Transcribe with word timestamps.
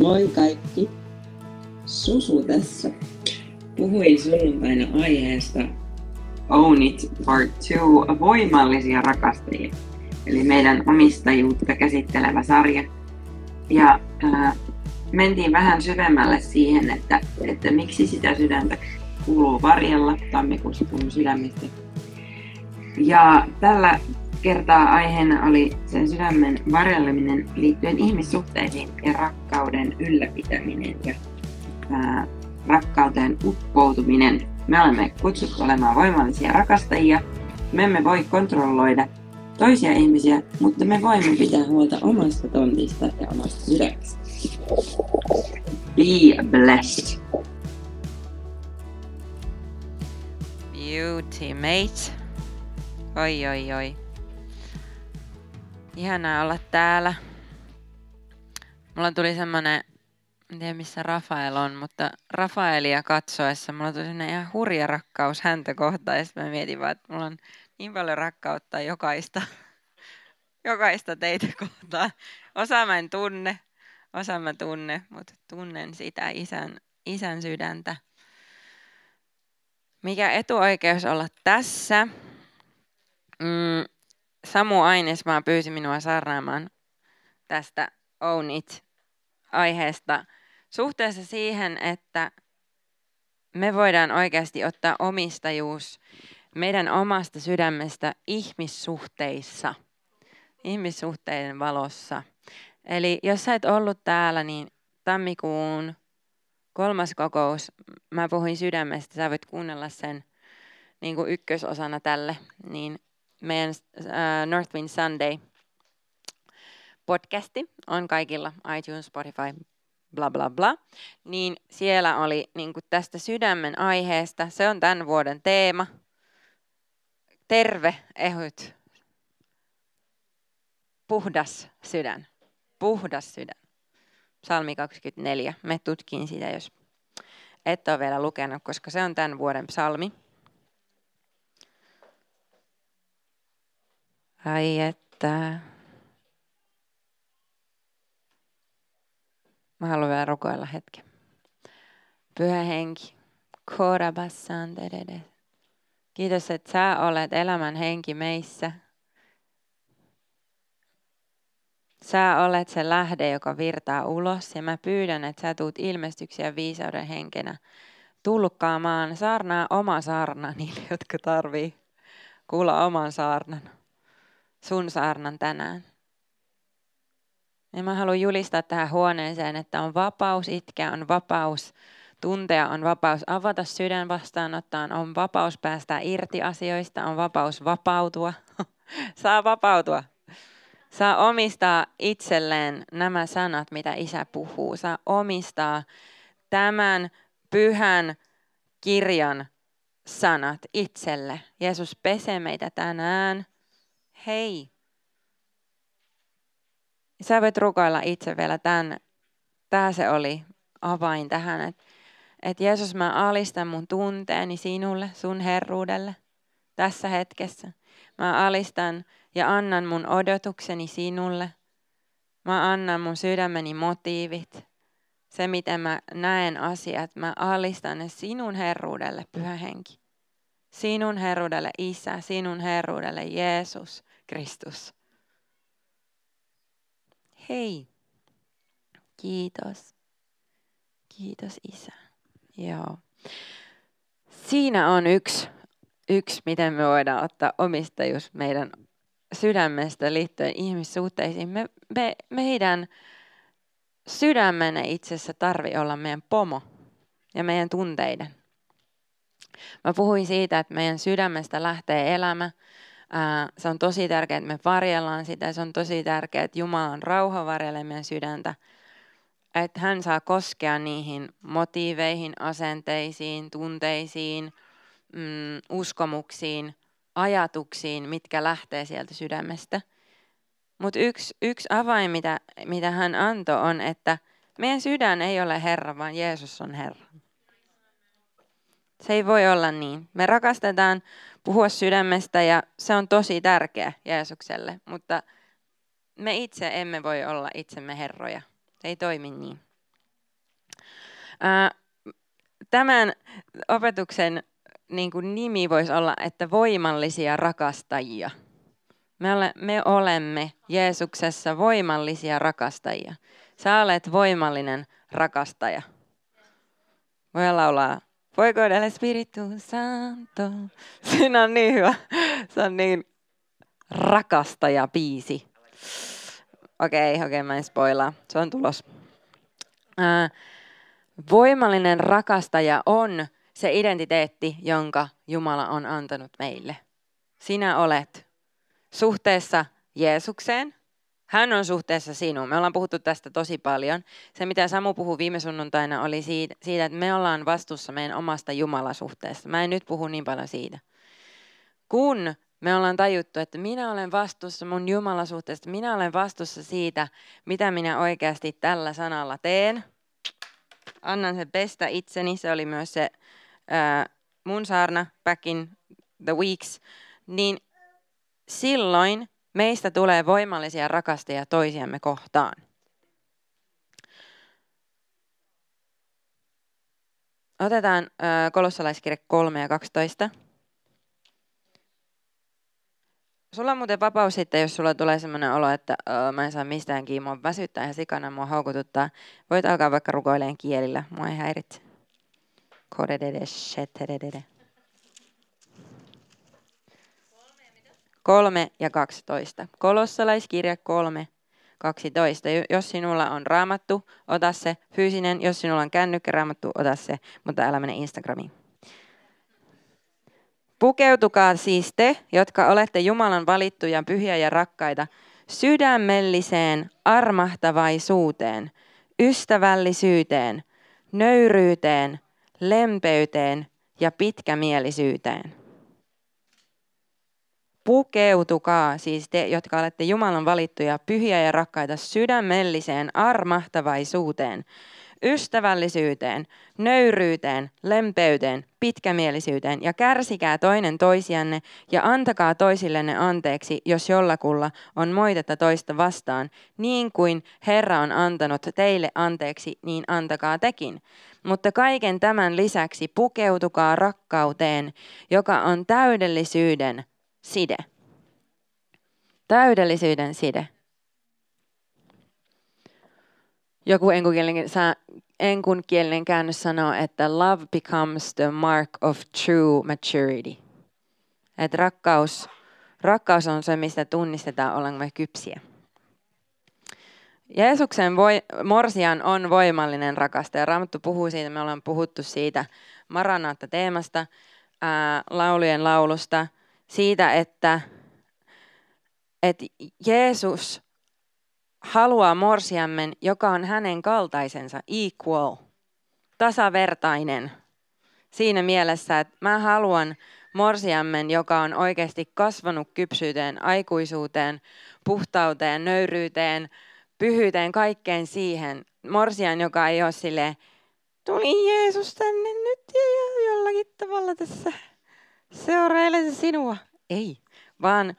Moi 0.00 0.30
kaikki. 0.34 0.88
Susu 1.86 2.42
tässä. 2.42 2.90
Puhuin 3.76 4.22
sunnuntaina 4.22 4.86
aiheesta 5.02 5.58
Own 6.48 6.82
It 6.82 7.10
Part 7.24 7.50
2, 7.50 7.74
voimallisia 8.20 9.00
rakastajia. 9.00 9.74
Eli 10.26 10.44
meidän 10.44 10.82
omistajuutta 10.86 11.74
käsittelevä 11.74 12.42
sarja. 12.42 12.84
Ja 13.70 14.00
äh, 14.24 14.56
mentiin 15.12 15.52
vähän 15.52 15.82
syvemmälle 15.82 16.40
siihen, 16.40 16.90
että, 16.90 17.20
että 17.40 17.70
miksi 17.70 18.06
sitä 18.06 18.34
sydäntä 18.34 18.78
kuuluu 19.26 19.62
varjella. 19.62 20.16
Tammikuussa 20.30 20.84
puhun 20.84 21.10
sydämistä. 21.10 21.66
Ja 22.96 23.46
tällä 23.60 24.00
kertaa 24.42 24.84
aiheena 24.84 25.46
oli 25.46 25.70
sen 25.86 26.08
sydämen 26.08 26.58
varjelleminen 26.72 27.48
liittyen 27.56 27.98
ihmissuhteisiin 27.98 28.88
ja 29.04 29.12
rakkauden 29.12 29.96
ylläpitäminen 29.98 30.96
ja 31.04 31.14
ää, 31.90 32.26
rakkauteen 32.66 33.38
uppoutuminen. 33.44 34.48
Me 34.66 34.82
olemme 34.82 35.12
kutsuttu 35.22 35.62
olemaan 35.62 35.94
voimallisia 35.94 36.52
rakastajia. 36.52 37.20
Me 37.72 37.84
emme 37.84 38.04
voi 38.04 38.24
kontrolloida 38.24 39.08
toisia 39.58 39.92
ihmisiä, 39.92 40.42
mutta 40.60 40.84
me 40.84 41.02
voimme 41.02 41.36
pitää 41.36 41.64
huolta 41.66 41.98
omasta 42.02 42.48
tontista 42.48 43.06
ja 43.06 43.28
omasta 43.32 43.64
sydämestä. 43.64 44.18
Be 45.96 46.42
blessed. 46.50 47.20
Beauty, 50.72 51.54
mate. 51.54 52.12
Oi, 53.16 53.46
oi, 53.46 53.72
oi. 53.72 54.05
Ihanaa 55.96 56.42
olla 56.42 56.58
täällä. 56.70 57.14
Mulla 58.94 59.12
tuli 59.12 59.34
semmonen, 59.34 59.84
en 60.52 60.58
tiedä 60.58 60.74
missä 60.74 61.02
Rafael 61.02 61.56
on, 61.56 61.74
mutta 61.74 62.10
Rafaelia 62.30 63.02
katsoessa 63.02 63.72
mulla 63.72 63.92
tuli 63.92 64.04
semmonen 64.04 64.30
ihan 64.30 64.52
hurja 64.52 64.86
rakkaus 64.86 65.40
häntä 65.40 65.74
kohtaan. 65.74 66.18
Ja 66.18 66.24
sitten 66.24 66.44
mä 66.44 66.50
mietin 66.50 66.80
vaan, 66.80 66.90
että 66.90 67.12
mulla 67.12 67.26
on 67.26 67.36
niin 67.78 67.94
paljon 67.94 68.18
rakkautta 68.18 68.80
jokaista, 68.80 69.42
jokaista 70.64 71.16
teitä 71.16 71.46
kohtaan. 71.58 72.10
Osa 72.54 72.86
mä 72.86 72.98
en 72.98 73.10
tunne, 73.10 73.60
osa 74.12 74.38
mä 74.38 74.54
tunne, 74.54 75.02
mutta 75.10 75.34
tunnen 75.48 75.94
sitä 75.94 76.30
isän, 76.30 76.80
isän 77.06 77.42
sydäntä. 77.42 77.96
Mikä 80.02 80.30
etuoikeus 80.30 81.04
olla 81.04 81.28
tässä? 81.44 82.08
Mm, 83.42 83.95
Samu 84.52 84.82
Ainesmaa 84.82 85.42
pyysi 85.42 85.70
minua 85.70 86.00
sarnaamaan 86.00 86.70
tästä 87.48 87.88
Own 88.20 88.50
It-aiheesta 88.50 90.24
suhteessa 90.70 91.24
siihen, 91.24 91.78
että 91.78 92.30
me 93.54 93.74
voidaan 93.74 94.10
oikeasti 94.10 94.64
ottaa 94.64 94.96
omistajuus 94.98 96.00
meidän 96.54 96.88
omasta 96.88 97.40
sydämestä 97.40 98.14
ihmissuhteissa, 98.26 99.74
ihmissuhteiden 100.64 101.58
valossa. 101.58 102.22
Eli 102.84 103.18
jos 103.22 103.44
sä 103.44 103.54
et 103.54 103.64
ollut 103.64 104.04
täällä, 104.04 104.44
niin 104.44 104.68
tammikuun 105.04 105.94
kolmas 106.72 107.14
kokous, 107.16 107.72
mä 108.10 108.28
puhuin 108.28 108.56
sydämestä, 108.56 109.14
sä 109.14 109.30
voit 109.30 109.46
kuunnella 109.46 109.88
sen 109.88 110.24
niin 111.00 111.16
kuin 111.16 111.30
ykkösosana 111.30 112.00
tälle, 112.00 112.36
niin 112.68 112.98
meidän 113.40 113.74
uh, 114.00 114.06
Northwind 114.46 114.88
Sunday 114.88 115.38
podcasti 117.06 117.70
on 117.86 118.08
kaikilla 118.08 118.52
iTunes, 118.78 119.06
Spotify, 119.06 119.66
bla 120.14 120.30
bla 120.30 120.50
bla, 120.50 120.76
niin 121.24 121.56
siellä 121.70 122.18
oli 122.18 122.50
niin 122.54 122.72
kuin 122.72 122.84
tästä 122.90 123.18
sydämen 123.18 123.78
aiheesta, 123.78 124.50
se 124.50 124.68
on 124.68 124.80
tämän 124.80 125.06
vuoden 125.06 125.42
teema, 125.42 125.86
terve, 127.48 127.94
ehyt, 128.16 128.74
puhdas 131.06 131.68
sydän, 131.82 132.26
puhdas 132.78 133.34
sydän. 133.34 133.60
Psalmi 134.42 134.76
24, 134.76 135.54
me 135.62 135.78
tutkin 135.78 136.28
sitä, 136.28 136.50
jos 136.50 136.72
et 137.66 137.88
ole 137.88 137.98
vielä 137.98 138.22
lukenut, 138.22 138.62
koska 138.62 138.90
se 138.90 139.02
on 139.02 139.14
tämän 139.14 139.38
vuoden 139.38 139.66
psalmi. 139.66 140.12
Ai 144.46 144.80
että. 144.80 145.60
Mä 149.78 149.86
haluan 149.86 150.08
vielä 150.08 150.24
rukoilla 150.24 150.66
hetken. 150.66 151.04
Pyhä 152.38 152.62
henki. 152.62 153.16
Korabassaan 153.76 154.76
dedede. 154.76 155.22
Kiitos, 156.14 156.50
että 156.50 156.72
sä 156.72 156.96
olet 157.00 157.32
elämän 157.32 157.76
henki 157.76 158.14
meissä. 158.14 158.72
Sä 162.02 162.44
olet 162.44 162.68
se 162.68 162.88
lähde, 162.88 163.30
joka 163.30 163.56
virtaa 163.56 164.06
ulos 164.06 164.54
ja 164.54 164.62
mä 164.62 164.78
pyydän, 164.78 165.24
että 165.24 165.42
sä 165.42 165.54
tuut 165.54 165.78
ilmestyksiä 165.78 166.56
viisauden 166.56 167.06
henkenä 167.06 167.56
tulkkaamaan 168.22 169.16
saarnaa 169.16 169.66
oma 169.70 170.00
saarna 170.00 170.52
niille, 170.56 170.80
jotka 170.90 171.18
tarvii 171.22 171.74
kuulla 172.46 172.84
oman 172.84 173.12
saarnan 173.12 173.76
sun 174.66 174.90
saarnan 174.90 175.38
tänään. 175.38 175.84
Ja 177.76 177.82
mä 177.82 177.94
haluan 177.94 178.20
julistaa 178.20 178.62
tähän 178.62 178.90
huoneeseen, 178.90 179.56
että 179.56 179.82
on 179.82 179.94
vapaus 179.94 180.48
itkeä, 180.48 180.92
on 180.92 181.08
vapaus 181.08 181.74
tuntea, 182.20 182.68
on 182.68 182.84
vapaus 182.84 183.20
avata 183.26 183.64
sydän 183.64 184.08
vastaanottaan, 184.08 184.92
on 184.92 185.14
vapaus 185.14 185.58
päästä 185.58 185.98
irti 186.02 186.42
asioista, 186.42 187.04
on 187.04 187.16
vapaus 187.16 187.64
vapautua. 187.64 188.32
Saa 189.22 189.44
vapautua. 189.44 190.04
Saa 190.90 191.16
omistaa 191.16 191.86
itselleen 191.98 192.84
nämä 192.92 193.26
sanat, 193.26 193.70
mitä 193.70 193.94
isä 193.94 194.26
puhuu. 194.32 194.76
Saa 194.76 194.98
omistaa 195.06 195.82
tämän 196.50 197.10
pyhän 197.50 198.14
kirjan 198.80 199.46
sanat 200.06 200.60
itselle. 200.74 201.40
Jeesus 201.60 201.96
pesee 202.02 202.40
meitä 202.40 202.70
tänään 202.70 203.46
hei, 204.26 204.70
sä 207.22 207.40
voit 207.40 207.58
rukoilla 207.58 208.00
itse 208.04 208.36
vielä 208.36 208.58
tämän, 208.58 208.96
tämä 209.70 209.92
se 209.92 210.10
oli 210.10 210.44
avain 210.82 211.28
tähän, 211.28 211.60
että 211.60 211.84
et 212.42 212.60
Jeesus 212.60 212.94
mä 212.94 213.28
alistan 213.28 213.68
mun 213.68 213.86
tunteeni 213.88 214.56
sinulle, 214.56 215.10
sun 215.14 215.40
herruudelle 215.40 216.16
tässä 216.76 217.08
hetkessä. 217.08 217.72
Mä 218.18 218.46
alistan 218.46 219.04
ja 219.34 219.56
annan 219.56 219.84
mun 219.84 220.06
odotukseni 220.06 220.86
sinulle. 220.86 221.52
Mä 222.44 222.72
annan 222.72 223.00
mun 223.00 223.16
sydämeni 223.16 223.74
motiivit. 223.74 224.66
Se, 225.28 225.48
miten 225.48 225.80
mä 225.80 226.00
näen 226.14 226.56
asiat, 226.56 227.10
mä 227.16 227.32
alistan 227.36 227.98
ne 227.98 228.08
sinun 228.08 228.54
herruudelle, 228.54 229.24
pyhä 229.32 229.54
henki. 229.54 230.00
Sinun 230.70 231.16
herruudelle 231.16 231.70
Isä, 231.78 232.20
sinun 232.20 232.60
herruudelle 232.60 233.24
Jeesus. 233.24 234.04
Kristus. 234.26 234.94
Hei. 237.48 237.88
Kiitos. 239.16 239.94
Kiitos 241.16 241.60
Isä. 241.72 241.92
Joo. 242.56 242.98
Siinä 244.30 244.90
on 244.90 245.06
yksi, 245.06 245.48
yksi, 246.08 246.42
miten 246.46 246.72
me 246.72 246.86
voidaan 246.86 247.24
ottaa 247.24 247.52
omistajuus 247.58 248.34
meidän 248.34 248.70
sydämestä 249.32 250.12
liittyen 250.12 250.52
ihmissuhteisiin. 250.56 251.48
Me, 251.48 251.66
me, 251.94 252.16
meidän 252.30 252.86
sydämenne 254.08 254.82
itsessä 254.84 255.34
tarvi 255.34 255.76
olla 255.76 255.96
meidän 255.96 256.22
pomo 256.22 256.62
ja 257.34 257.44
meidän 257.44 257.68
tunteiden. 257.68 258.34
Mä 259.84 259.94
puhuin 259.94 260.26
siitä, 260.26 260.58
että 260.58 260.74
meidän 260.74 260.98
sydämestä 260.98 261.62
lähtee 261.62 262.14
elämä, 262.14 262.50
se 263.58 263.68
on 263.68 263.78
tosi 263.78 264.08
tärkeää, 264.08 264.38
että 264.38 264.48
me 264.48 264.58
varjellaan 264.64 265.24
sitä. 265.24 265.52
Se 265.52 265.60
on 265.60 265.72
tosi 265.72 266.04
tärkeää, 266.04 266.44
että 266.44 266.58
Jumala 266.58 266.92
on 266.92 267.02
rauha 267.02 267.46
varjelee 267.46 267.84
meidän 267.84 268.04
sydäntä. 268.04 268.54
Että 269.54 269.80
hän 269.80 270.02
saa 270.02 270.20
koskea 270.20 270.78
niihin 270.78 271.28
motiiveihin, 271.42 272.32
asenteisiin, 272.40 273.50
tunteisiin, 273.50 274.52
mm, 275.12 275.60
uskomuksiin, 275.70 276.74
ajatuksiin, 277.14 278.08
mitkä 278.08 278.44
lähtee 278.44 278.84
sieltä 278.84 279.14
sydämestä. 279.14 279.80
Mutta 280.78 280.98
yksi, 280.98 281.36
yksi 281.42 281.68
avain, 281.70 282.10
mitä, 282.10 282.40
mitä 282.64 282.90
hän 282.90 283.14
antoi, 283.14 283.60
on, 283.70 283.80
että 283.80 284.18
meidän 284.58 284.80
sydän 284.80 285.22
ei 285.22 285.40
ole 285.40 285.62
Herra, 285.62 285.98
vaan 285.98 286.14
Jeesus 286.14 286.60
on 286.60 286.74
Herra. 286.74 287.06
Se 289.00 289.12
ei 289.12 289.26
voi 289.26 289.48
olla 289.48 289.72
niin. 289.72 290.08
Me 290.14 290.26
rakastetaan 290.26 291.02
puhua 291.44 291.68
sydämestä 291.68 292.42
ja 292.42 292.62
se 292.78 292.94
on 292.94 293.08
tosi 293.08 293.40
tärkeä 293.40 293.92
Jeesukselle, 294.04 294.80
mutta 294.84 295.22
me 296.16 296.36
itse 296.36 296.70
emme 296.72 297.02
voi 297.02 297.24
olla 297.24 297.50
itsemme 297.54 297.98
herroja. 297.98 298.40
Se 298.78 298.88
ei 298.88 298.96
toimi 298.96 299.30
niin. 299.30 299.60
Tämän 302.70 303.12
opetuksen 303.68 304.42
niin 304.88 305.10
kuin 305.10 305.34
nimi 305.34 305.70
voisi 305.70 305.92
olla, 305.92 306.14
että 306.20 306.50
voimallisia 306.50 307.36
rakastajia. 307.36 308.30
Me, 309.18 309.34
ole, 309.34 309.52
me 309.54 309.82
olemme 309.84 310.52
Jeesuksessa 310.68 311.58
voimallisia 311.58 312.38
rakastajia. 312.38 313.14
Sä 313.56 313.82
olet 313.82 314.12
voimallinen 314.12 314.86
rakastaja. 315.12 315.82
Voi 317.34 317.52
laulaa 317.52 318.00
Voiko 318.36 318.60
del 318.60 318.90
Spiritu 318.90 319.40
Santo. 319.58 320.42
Siinä 321.02 321.42
on 321.42 321.54
niin 321.54 321.74
hyvä. 321.74 321.94
Se 322.48 322.62
on 322.62 322.76
niin 322.76 323.04
rakastaja 323.90 324.88
biisi. 324.88 325.46
Okei, 326.78 327.14
okay, 327.14 327.26
okei, 327.26 327.26
okay, 327.26 327.42
mä 327.42 327.56
en 327.56 327.64
spoilaa. 327.64 328.12
Se 328.28 328.38
on 328.38 328.50
tulos. 328.50 328.84
Voimallinen 331.30 332.00
rakastaja 332.00 332.82
on 332.86 333.26
se 333.54 333.72
identiteetti, 333.72 334.56
jonka 334.62 335.08
Jumala 335.26 335.68
on 335.68 335.86
antanut 335.86 336.32
meille. 336.38 336.76
Sinä 337.38 337.78
olet 337.78 338.26
suhteessa 338.90 339.64
Jeesukseen. 339.94 340.74
Hän 341.26 341.52
on 341.52 341.64
suhteessa 341.64 342.14
sinuun. 342.14 342.48
Me 342.48 342.56
ollaan 342.56 342.72
puhuttu 342.72 342.98
tästä 342.98 343.30
tosi 343.30 343.58
paljon. 343.58 344.02
Se, 344.34 344.46
mitä 344.46 344.68
Samu 344.68 344.94
puhui 344.94 345.18
viime 345.18 345.40
sunnuntaina, 345.40 346.02
oli 346.02 346.22
siitä, 346.22 346.54
siitä, 346.62 346.84
että 346.84 346.98
me 346.98 347.14
ollaan 347.14 347.44
vastuussa 347.44 347.92
meidän 347.92 348.18
omasta 348.18 348.52
Jumalasuhteesta. 348.52 349.48
Mä 349.48 349.64
en 349.64 349.70
nyt 349.70 349.84
puhu 349.86 350.08
niin 350.08 350.24
paljon 350.24 350.48
siitä. 350.48 350.78
Kun 351.88 352.34
me 352.60 352.76
ollaan 352.76 352.96
tajuttu, 352.96 353.40
että 353.40 353.58
minä 353.58 353.92
olen 353.92 354.12
vastuussa 354.12 354.66
mun 354.66 354.88
Jumalasuhteesta, 354.88 355.70
minä 355.70 355.94
olen 355.94 356.12
vastuussa 356.12 356.62
siitä, 356.62 357.08
mitä 357.44 357.70
minä 357.70 357.98
oikeasti 358.00 358.52
tällä 358.52 358.92
sanalla 358.92 359.38
teen. 359.38 359.84
Annan 361.02 361.36
se 361.36 361.44
pestä 361.44 361.86
itseni, 361.86 362.36
se 362.36 362.52
oli 362.52 362.66
myös 362.66 362.92
se 362.92 363.10
ää, 363.68 364.06
mun 364.44 364.66
saarna 364.66 365.06
back 365.24 365.46
in 365.46 365.78
the 366.24 366.36
weeks, 366.36 366.80
niin 367.26 367.58
silloin 368.48 369.28
meistä 369.56 369.90
tulee 369.90 370.26
voimallisia 370.26 370.88
rakastajia 370.88 371.46
toisiamme 371.46 372.00
kohtaan. 372.00 372.52
Otetaan 377.60 378.06
kolossalaiskirja 378.52 379.16
3 379.26 379.60
ja 379.60 379.68
12. 379.68 380.30
Sulla 383.54 383.72
on 383.72 383.78
muuten 383.78 384.00
vapaus 384.00 384.34
sitten, 384.34 384.60
jos 384.60 384.76
sulla 384.76 384.94
tulee 384.94 385.18
sellainen 385.18 385.52
olo, 385.52 385.68
että 385.68 385.96
uh, 386.10 386.34
mä 386.34 386.44
en 386.44 386.52
saa 386.52 386.64
mistään 386.64 387.04
kiinni, 387.04 387.24
mua 387.24 387.42
väsyttää 387.42 387.86
ja 387.86 387.94
sikana, 387.94 388.30
mua 388.30 388.46
haukututtaa. 388.46 389.10
Voit 389.50 389.64
alkaa 389.66 389.90
vaikka 389.90 390.12
rukoileen 390.12 390.56
kielillä, 390.56 391.04
mua 391.10 391.28
ei 391.28 391.36
häiritse. 391.36 391.80
Kolme 398.26 398.70
ja 398.80 398.90
12. 398.90 399.68
Kolossalaiskirja 399.78 400.76
3, 400.76 401.28
12. 401.78 402.48
Jos 402.70 402.90
sinulla 402.90 403.30
on 403.30 403.46
raamattu, 403.46 404.02
ota 404.28 404.52
se. 404.52 404.76
Fyysinen, 404.92 405.42
jos 405.42 405.60
sinulla 405.60 405.80
on 405.80 405.90
kännykkä 405.90 406.30
raamattu, 406.30 406.70
ota 406.74 406.96
se. 406.96 407.16
Mutta 407.44 407.62
älä 407.62 407.80
mene 407.80 407.94
Instagramiin. 407.94 408.50
Pukeutukaa 410.78 411.56
siis 411.56 411.92
te, 411.96 412.16
jotka 412.32 412.66
olette 412.66 413.00
Jumalan 413.00 413.46
valittuja, 413.46 414.02
pyhiä 414.02 414.36
ja 414.36 414.50
rakkaita, 414.50 415.06
sydämelliseen 415.48 416.90
armahtavaisuuteen, 417.04 418.70
ystävällisyyteen, 419.22 420.62
nöyryyteen, 421.12 422.20
lempeyteen 422.60 423.66
ja 424.00 424.12
pitkämielisyyteen. 424.12 425.65
Pukeutukaa 427.86 428.98
siis 428.98 429.28
te, 429.28 429.46
jotka 429.48 429.78
olette 429.78 430.04
Jumalan 430.04 430.44
valittuja, 430.44 430.98
pyhiä 430.98 431.42
ja 431.42 431.52
rakkaita, 431.52 431.96
sydämelliseen 431.96 433.10
armahtavaisuuteen, 433.14 434.64
ystävällisyyteen, 435.22 436.46
nöyryyteen, 436.78 437.70
lempeyteen, 437.82 438.64
pitkämielisyyteen 438.80 439.82
ja 439.82 439.92
kärsikää 439.92 440.58
toinen 440.58 440.98
toisianne 440.98 441.60
ja 441.92 442.00
antakaa 442.04 442.54
toisillenne 442.54 443.16
anteeksi, 443.16 443.80
jos 443.84 444.08
jollakulla 444.08 444.70
on 444.96 445.08
moitetta 445.08 445.56
toista 445.56 445.96
vastaan, 445.96 446.50
niin 446.76 447.12
kuin 447.12 447.42
Herra 447.66 447.98
on 447.98 448.12
antanut 448.12 448.66
teille 448.74 449.08
anteeksi, 449.14 449.78
niin 449.84 450.04
antakaa 450.08 450.58
tekin. 450.58 451.02
Mutta 451.42 451.72
kaiken 451.72 452.20
tämän 452.20 452.56
lisäksi 452.56 453.08
pukeutukaa 453.08 453.96
rakkauteen, 453.96 454.92
joka 455.30 455.62
on 455.62 455.86
täydellisyyden 455.86 457.04
side. 457.52 457.76
Täydellisyyden 459.48 460.34
side. 460.34 460.68
Joku 463.86 464.10
enkukielinen, 464.10 464.66
enkunkielinen 465.40 466.24
käännös 466.24 466.62
sanoo, 466.62 466.92
että 466.92 467.38
love 467.38 467.66
becomes 467.72 468.34
the 468.34 468.50
mark 468.50 468.90
of 469.00 469.20
true 469.44 469.82
maturity. 469.86 470.62
Että 471.58 471.76
rakkaus, 471.76 472.48
rakkaus 473.00 473.46
on 473.46 473.62
se, 473.62 473.76
mistä 473.76 474.04
tunnistetaan 474.04 474.76
olemme 474.76 475.10
kypsiä. 475.14 475.60
Jeesuksen 477.56 478.16
voi, 478.16 478.42
morsian 478.64 479.22
on 479.22 479.50
voimallinen 479.50 480.16
rakastaja. 480.16 480.66
Raamattu 480.66 480.98
puhuu 481.00 481.30
siitä, 481.30 481.50
me 481.50 481.60
ollaan 481.60 481.82
puhuttu 481.82 482.22
siitä 482.22 482.64
Maranaatta-teemasta, 483.08 484.26
ää, 484.82 485.22
laulujen 485.30 485.84
laulusta, 485.84 486.46
siitä, 486.86 487.34
että, 487.34 487.80
että 489.42 489.64
Jeesus 490.06 490.82
haluaa 491.80 492.34
morsiammen, 492.34 493.12
joka 493.22 493.50
on 493.50 493.64
hänen 493.64 494.02
kaltaisensa, 494.02 494.80
equal, 494.88 495.56
tasavertainen. 496.38 497.52
Siinä 498.30 498.62
mielessä, 498.62 499.20
että 499.20 499.36
mä 499.40 499.58
haluan 499.58 500.16
morsiammen, 500.54 501.30
joka 501.30 501.60
on 501.60 501.74
oikeasti 501.74 502.30
kasvanut 502.34 502.88
kypsyyteen, 502.94 503.62
aikuisuuteen, 503.62 504.60
puhtauteen, 505.04 505.84
nöyryyteen, 505.84 506.68
pyhyyteen, 507.18 507.72
kaikkeen 507.72 508.26
siihen. 508.26 508.84
Morsian, 509.08 509.60
joka 509.60 509.88
ei 509.88 510.02
ole 510.02 510.12
sille 510.12 510.56
tuli 511.24 511.68
Jeesus 511.68 512.14
tänne 512.14 512.48
nyt 512.48 512.80
ja 512.94 513.46
jollakin 513.46 513.86
tavalla 513.98 514.34
tässä 514.34 514.72
seurailen 515.56 516.34
sinua. 516.34 516.76
Ei, 517.10 517.38
vaan 517.82 518.16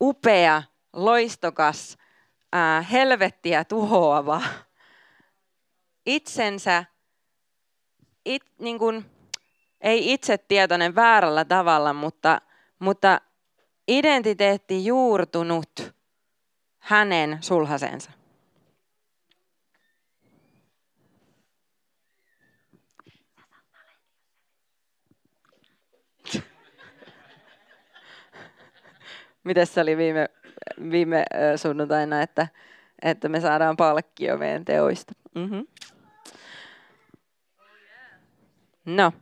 upea, 0.00 0.62
loistokas, 0.92 1.98
ää, 2.52 2.82
helvettiä 2.82 3.64
tuhoava, 3.64 4.42
itsensä, 6.06 6.84
it, 8.24 8.42
niin 8.58 8.78
kuin, 8.78 9.04
ei 9.80 10.12
itsetietoinen 10.12 10.94
väärällä 10.94 11.44
tavalla, 11.44 11.92
mutta, 11.92 12.40
mutta 12.78 13.20
identiteetti 13.88 14.84
juurtunut 14.84 15.94
hänen 16.78 17.38
sulhasensa. 17.40 18.19
Mites 29.44 29.74
se 29.74 29.80
oli 29.80 29.96
viime 29.96 30.28
viime 30.90 31.24
sunnuntaina, 31.56 32.22
että, 32.22 32.48
että 33.02 33.28
me 33.28 33.40
saadaan 33.40 33.76
palkkio 33.76 34.38
meidän 34.38 34.64
teoista. 34.64 35.12
Mm-hmm. 35.34 35.66
No, 38.84 39.12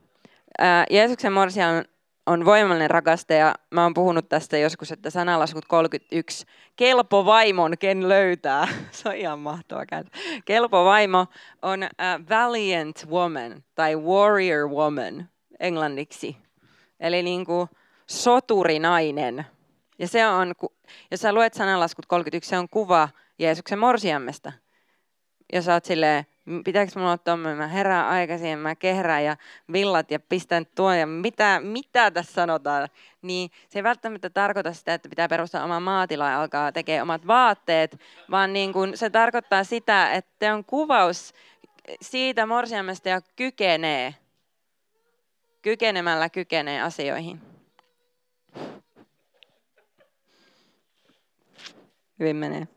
ää, 0.59 0.85
Jeesuksen 0.91 1.33
morsia 1.33 1.69
on, 1.69 1.85
on 2.27 2.45
voimallinen 2.45 2.91
rakastaja. 2.91 3.55
Mä 3.71 3.83
oon 3.83 3.95
puhunut 3.95 4.29
tästä 4.29 4.59
joskus, 4.59 4.93
että 4.93 5.11
sanalaskut 5.11 5.65
31. 5.65 6.47
Kelpo 6.77 7.25
vaimon, 7.25 7.79
ken 7.79 8.09
löytää. 8.09 8.69
Se 8.91 9.09
on 9.09 9.15
ihan 9.15 9.39
mahtava 9.39 9.87
kääntö. 9.87 10.11
Kelpo 10.45 10.85
vaimo 10.85 11.27
on 11.63 11.83
a 11.83 12.21
valiant 12.31 13.07
woman 13.11 13.65
tai 13.75 13.97
warrior 13.97 14.69
woman 14.69 15.29
englanniksi. 15.61 16.37
Eli 17.01 17.23
niin 17.23 17.47
kuin 17.47 17.69
soturinainen. 18.07 19.47
Ja 19.99 20.09
se 20.09 20.27
on, 20.27 20.55
jos 21.11 21.21
sä 21.21 21.33
luet 21.33 21.55
sananlaskut 21.55 22.07
31, 22.07 22.51
se 22.51 22.59
on 22.59 22.69
kuva 22.69 23.09
Jeesuksen 23.39 23.79
morsiammesta. 23.79 24.53
Jos 25.53 25.65
sä 25.65 25.73
oot 25.73 25.85
silleen, 25.85 26.27
pitääkö 26.65 26.93
mulla 26.95 27.09
olla 27.09 27.19
tuommoinen, 27.19 27.59
mä 27.59 27.67
herään 27.67 28.07
aikaisin, 28.07 28.59
mä 28.59 28.75
kehrään 28.75 29.25
ja 29.25 29.37
villat 29.73 30.11
ja 30.11 30.21
pistän 30.21 30.67
tuon 30.75 30.99
ja 30.99 31.07
mitä, 31.07 31.61
mitä 31.65 32.11
tässä 32.11 32.33
sanotaan, 32.33 32.89
niin 33.23 33.51
se 33.69 33.79
ei 33.79 33.83
välttämättä 33.83 34.31
tarkoita 34.31 34.73
sitä, 34.73 34.95
että 34.95 35.09
pitää 35.09 35.29
perustaa 35.29 35.65
oma 35.65 35.81
maatila 35.81 36.31
ja 36.31 36.41
alkaa 36.41 36.73
tekemään 36.73 37.03
omat 37.03 37.27
vaatteet, 37.27 38.01
vaan 38.31 38.53
niin 38.53 38.73
kun 38.73 38.97
se 38.97 39.11
tarkoittaa 39.11 39.65
sitä, 39.65 40.13
että 40.13 40.55
on 40.55 40.65
kuvaus 40.65 41.35
siitä 42.01 42.47
morsiamesta 42.47 43.09
ja 43.09 43.21
kykenee. 43.37 44.15
Kykenemällä 45.63 46.29
kykenee 46.29 46.83
asioihin. 46.83 47.58
Hyvin 52.21 52.37
menee. 52.37 52.69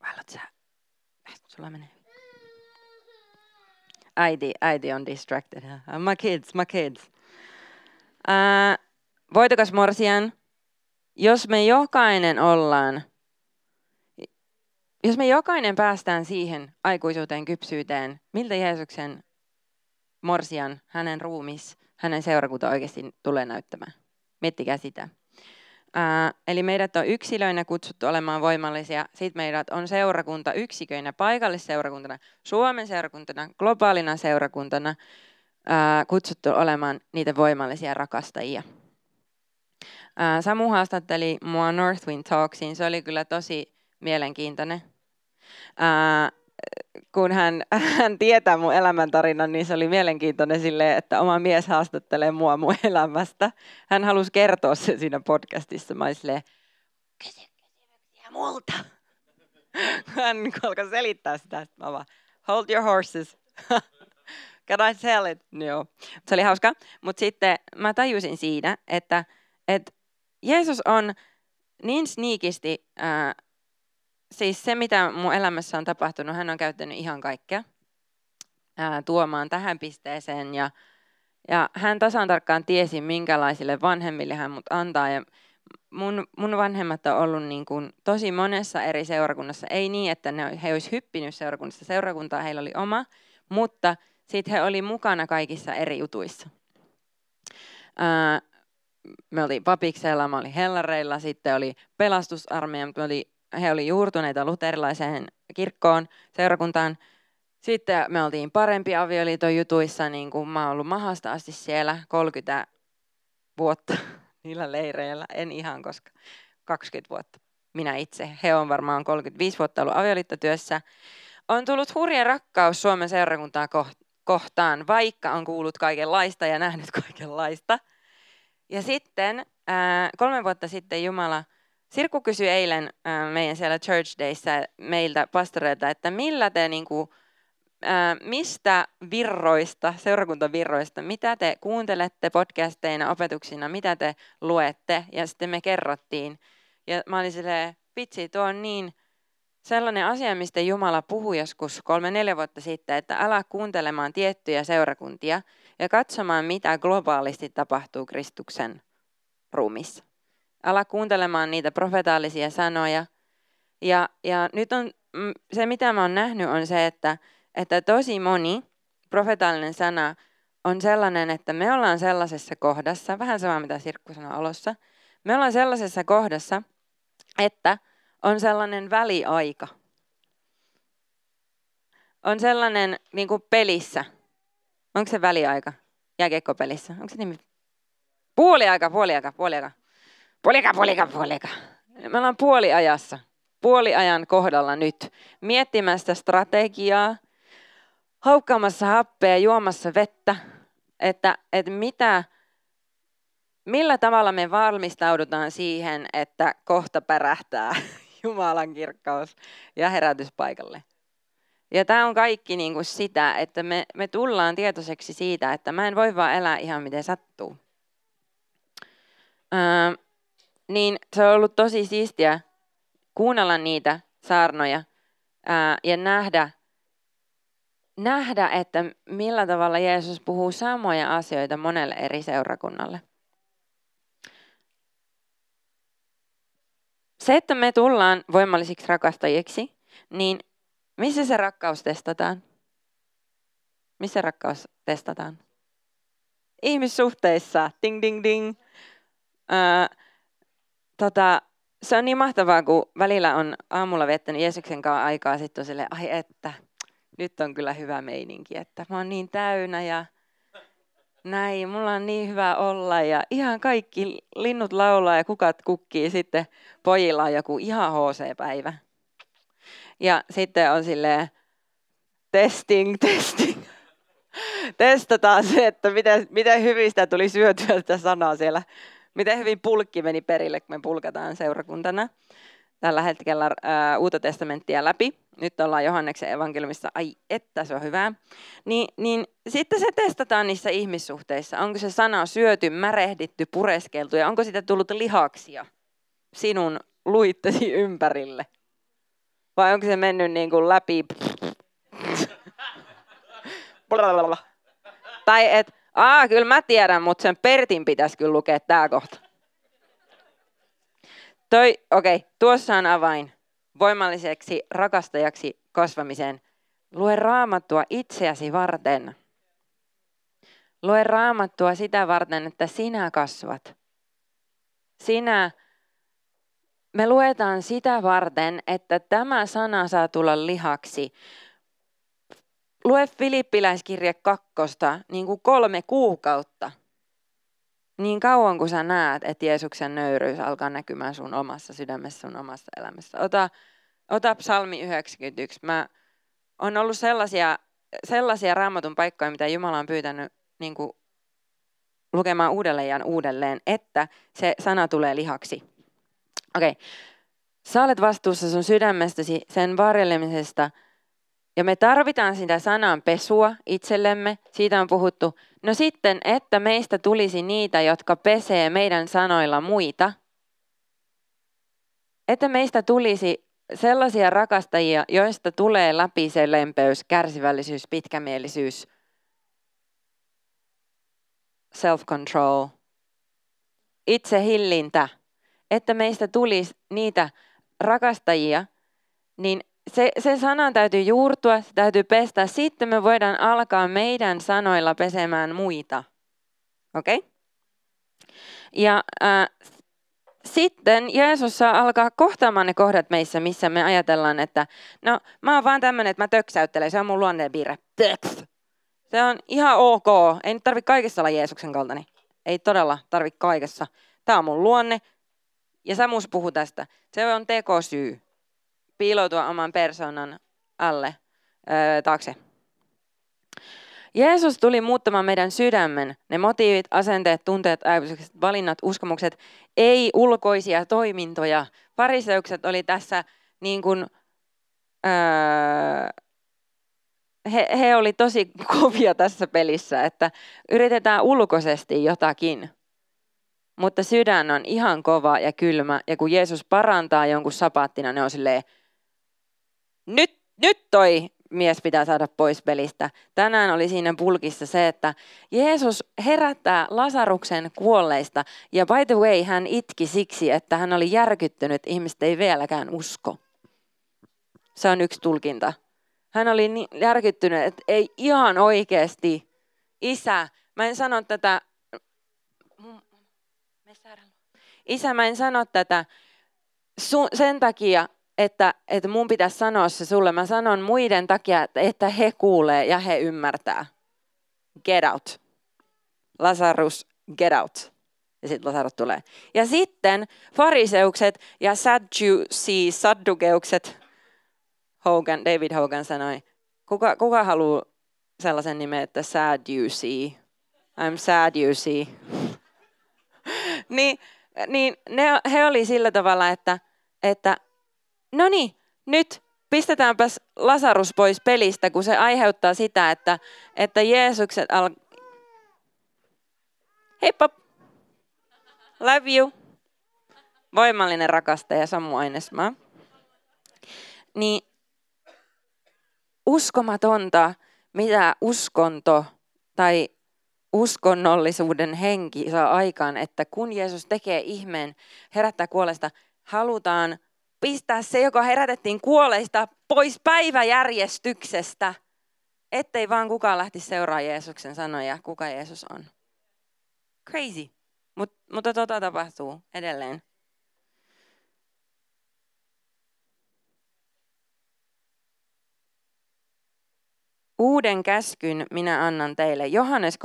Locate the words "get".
484.84-485.04, 487.38-487.52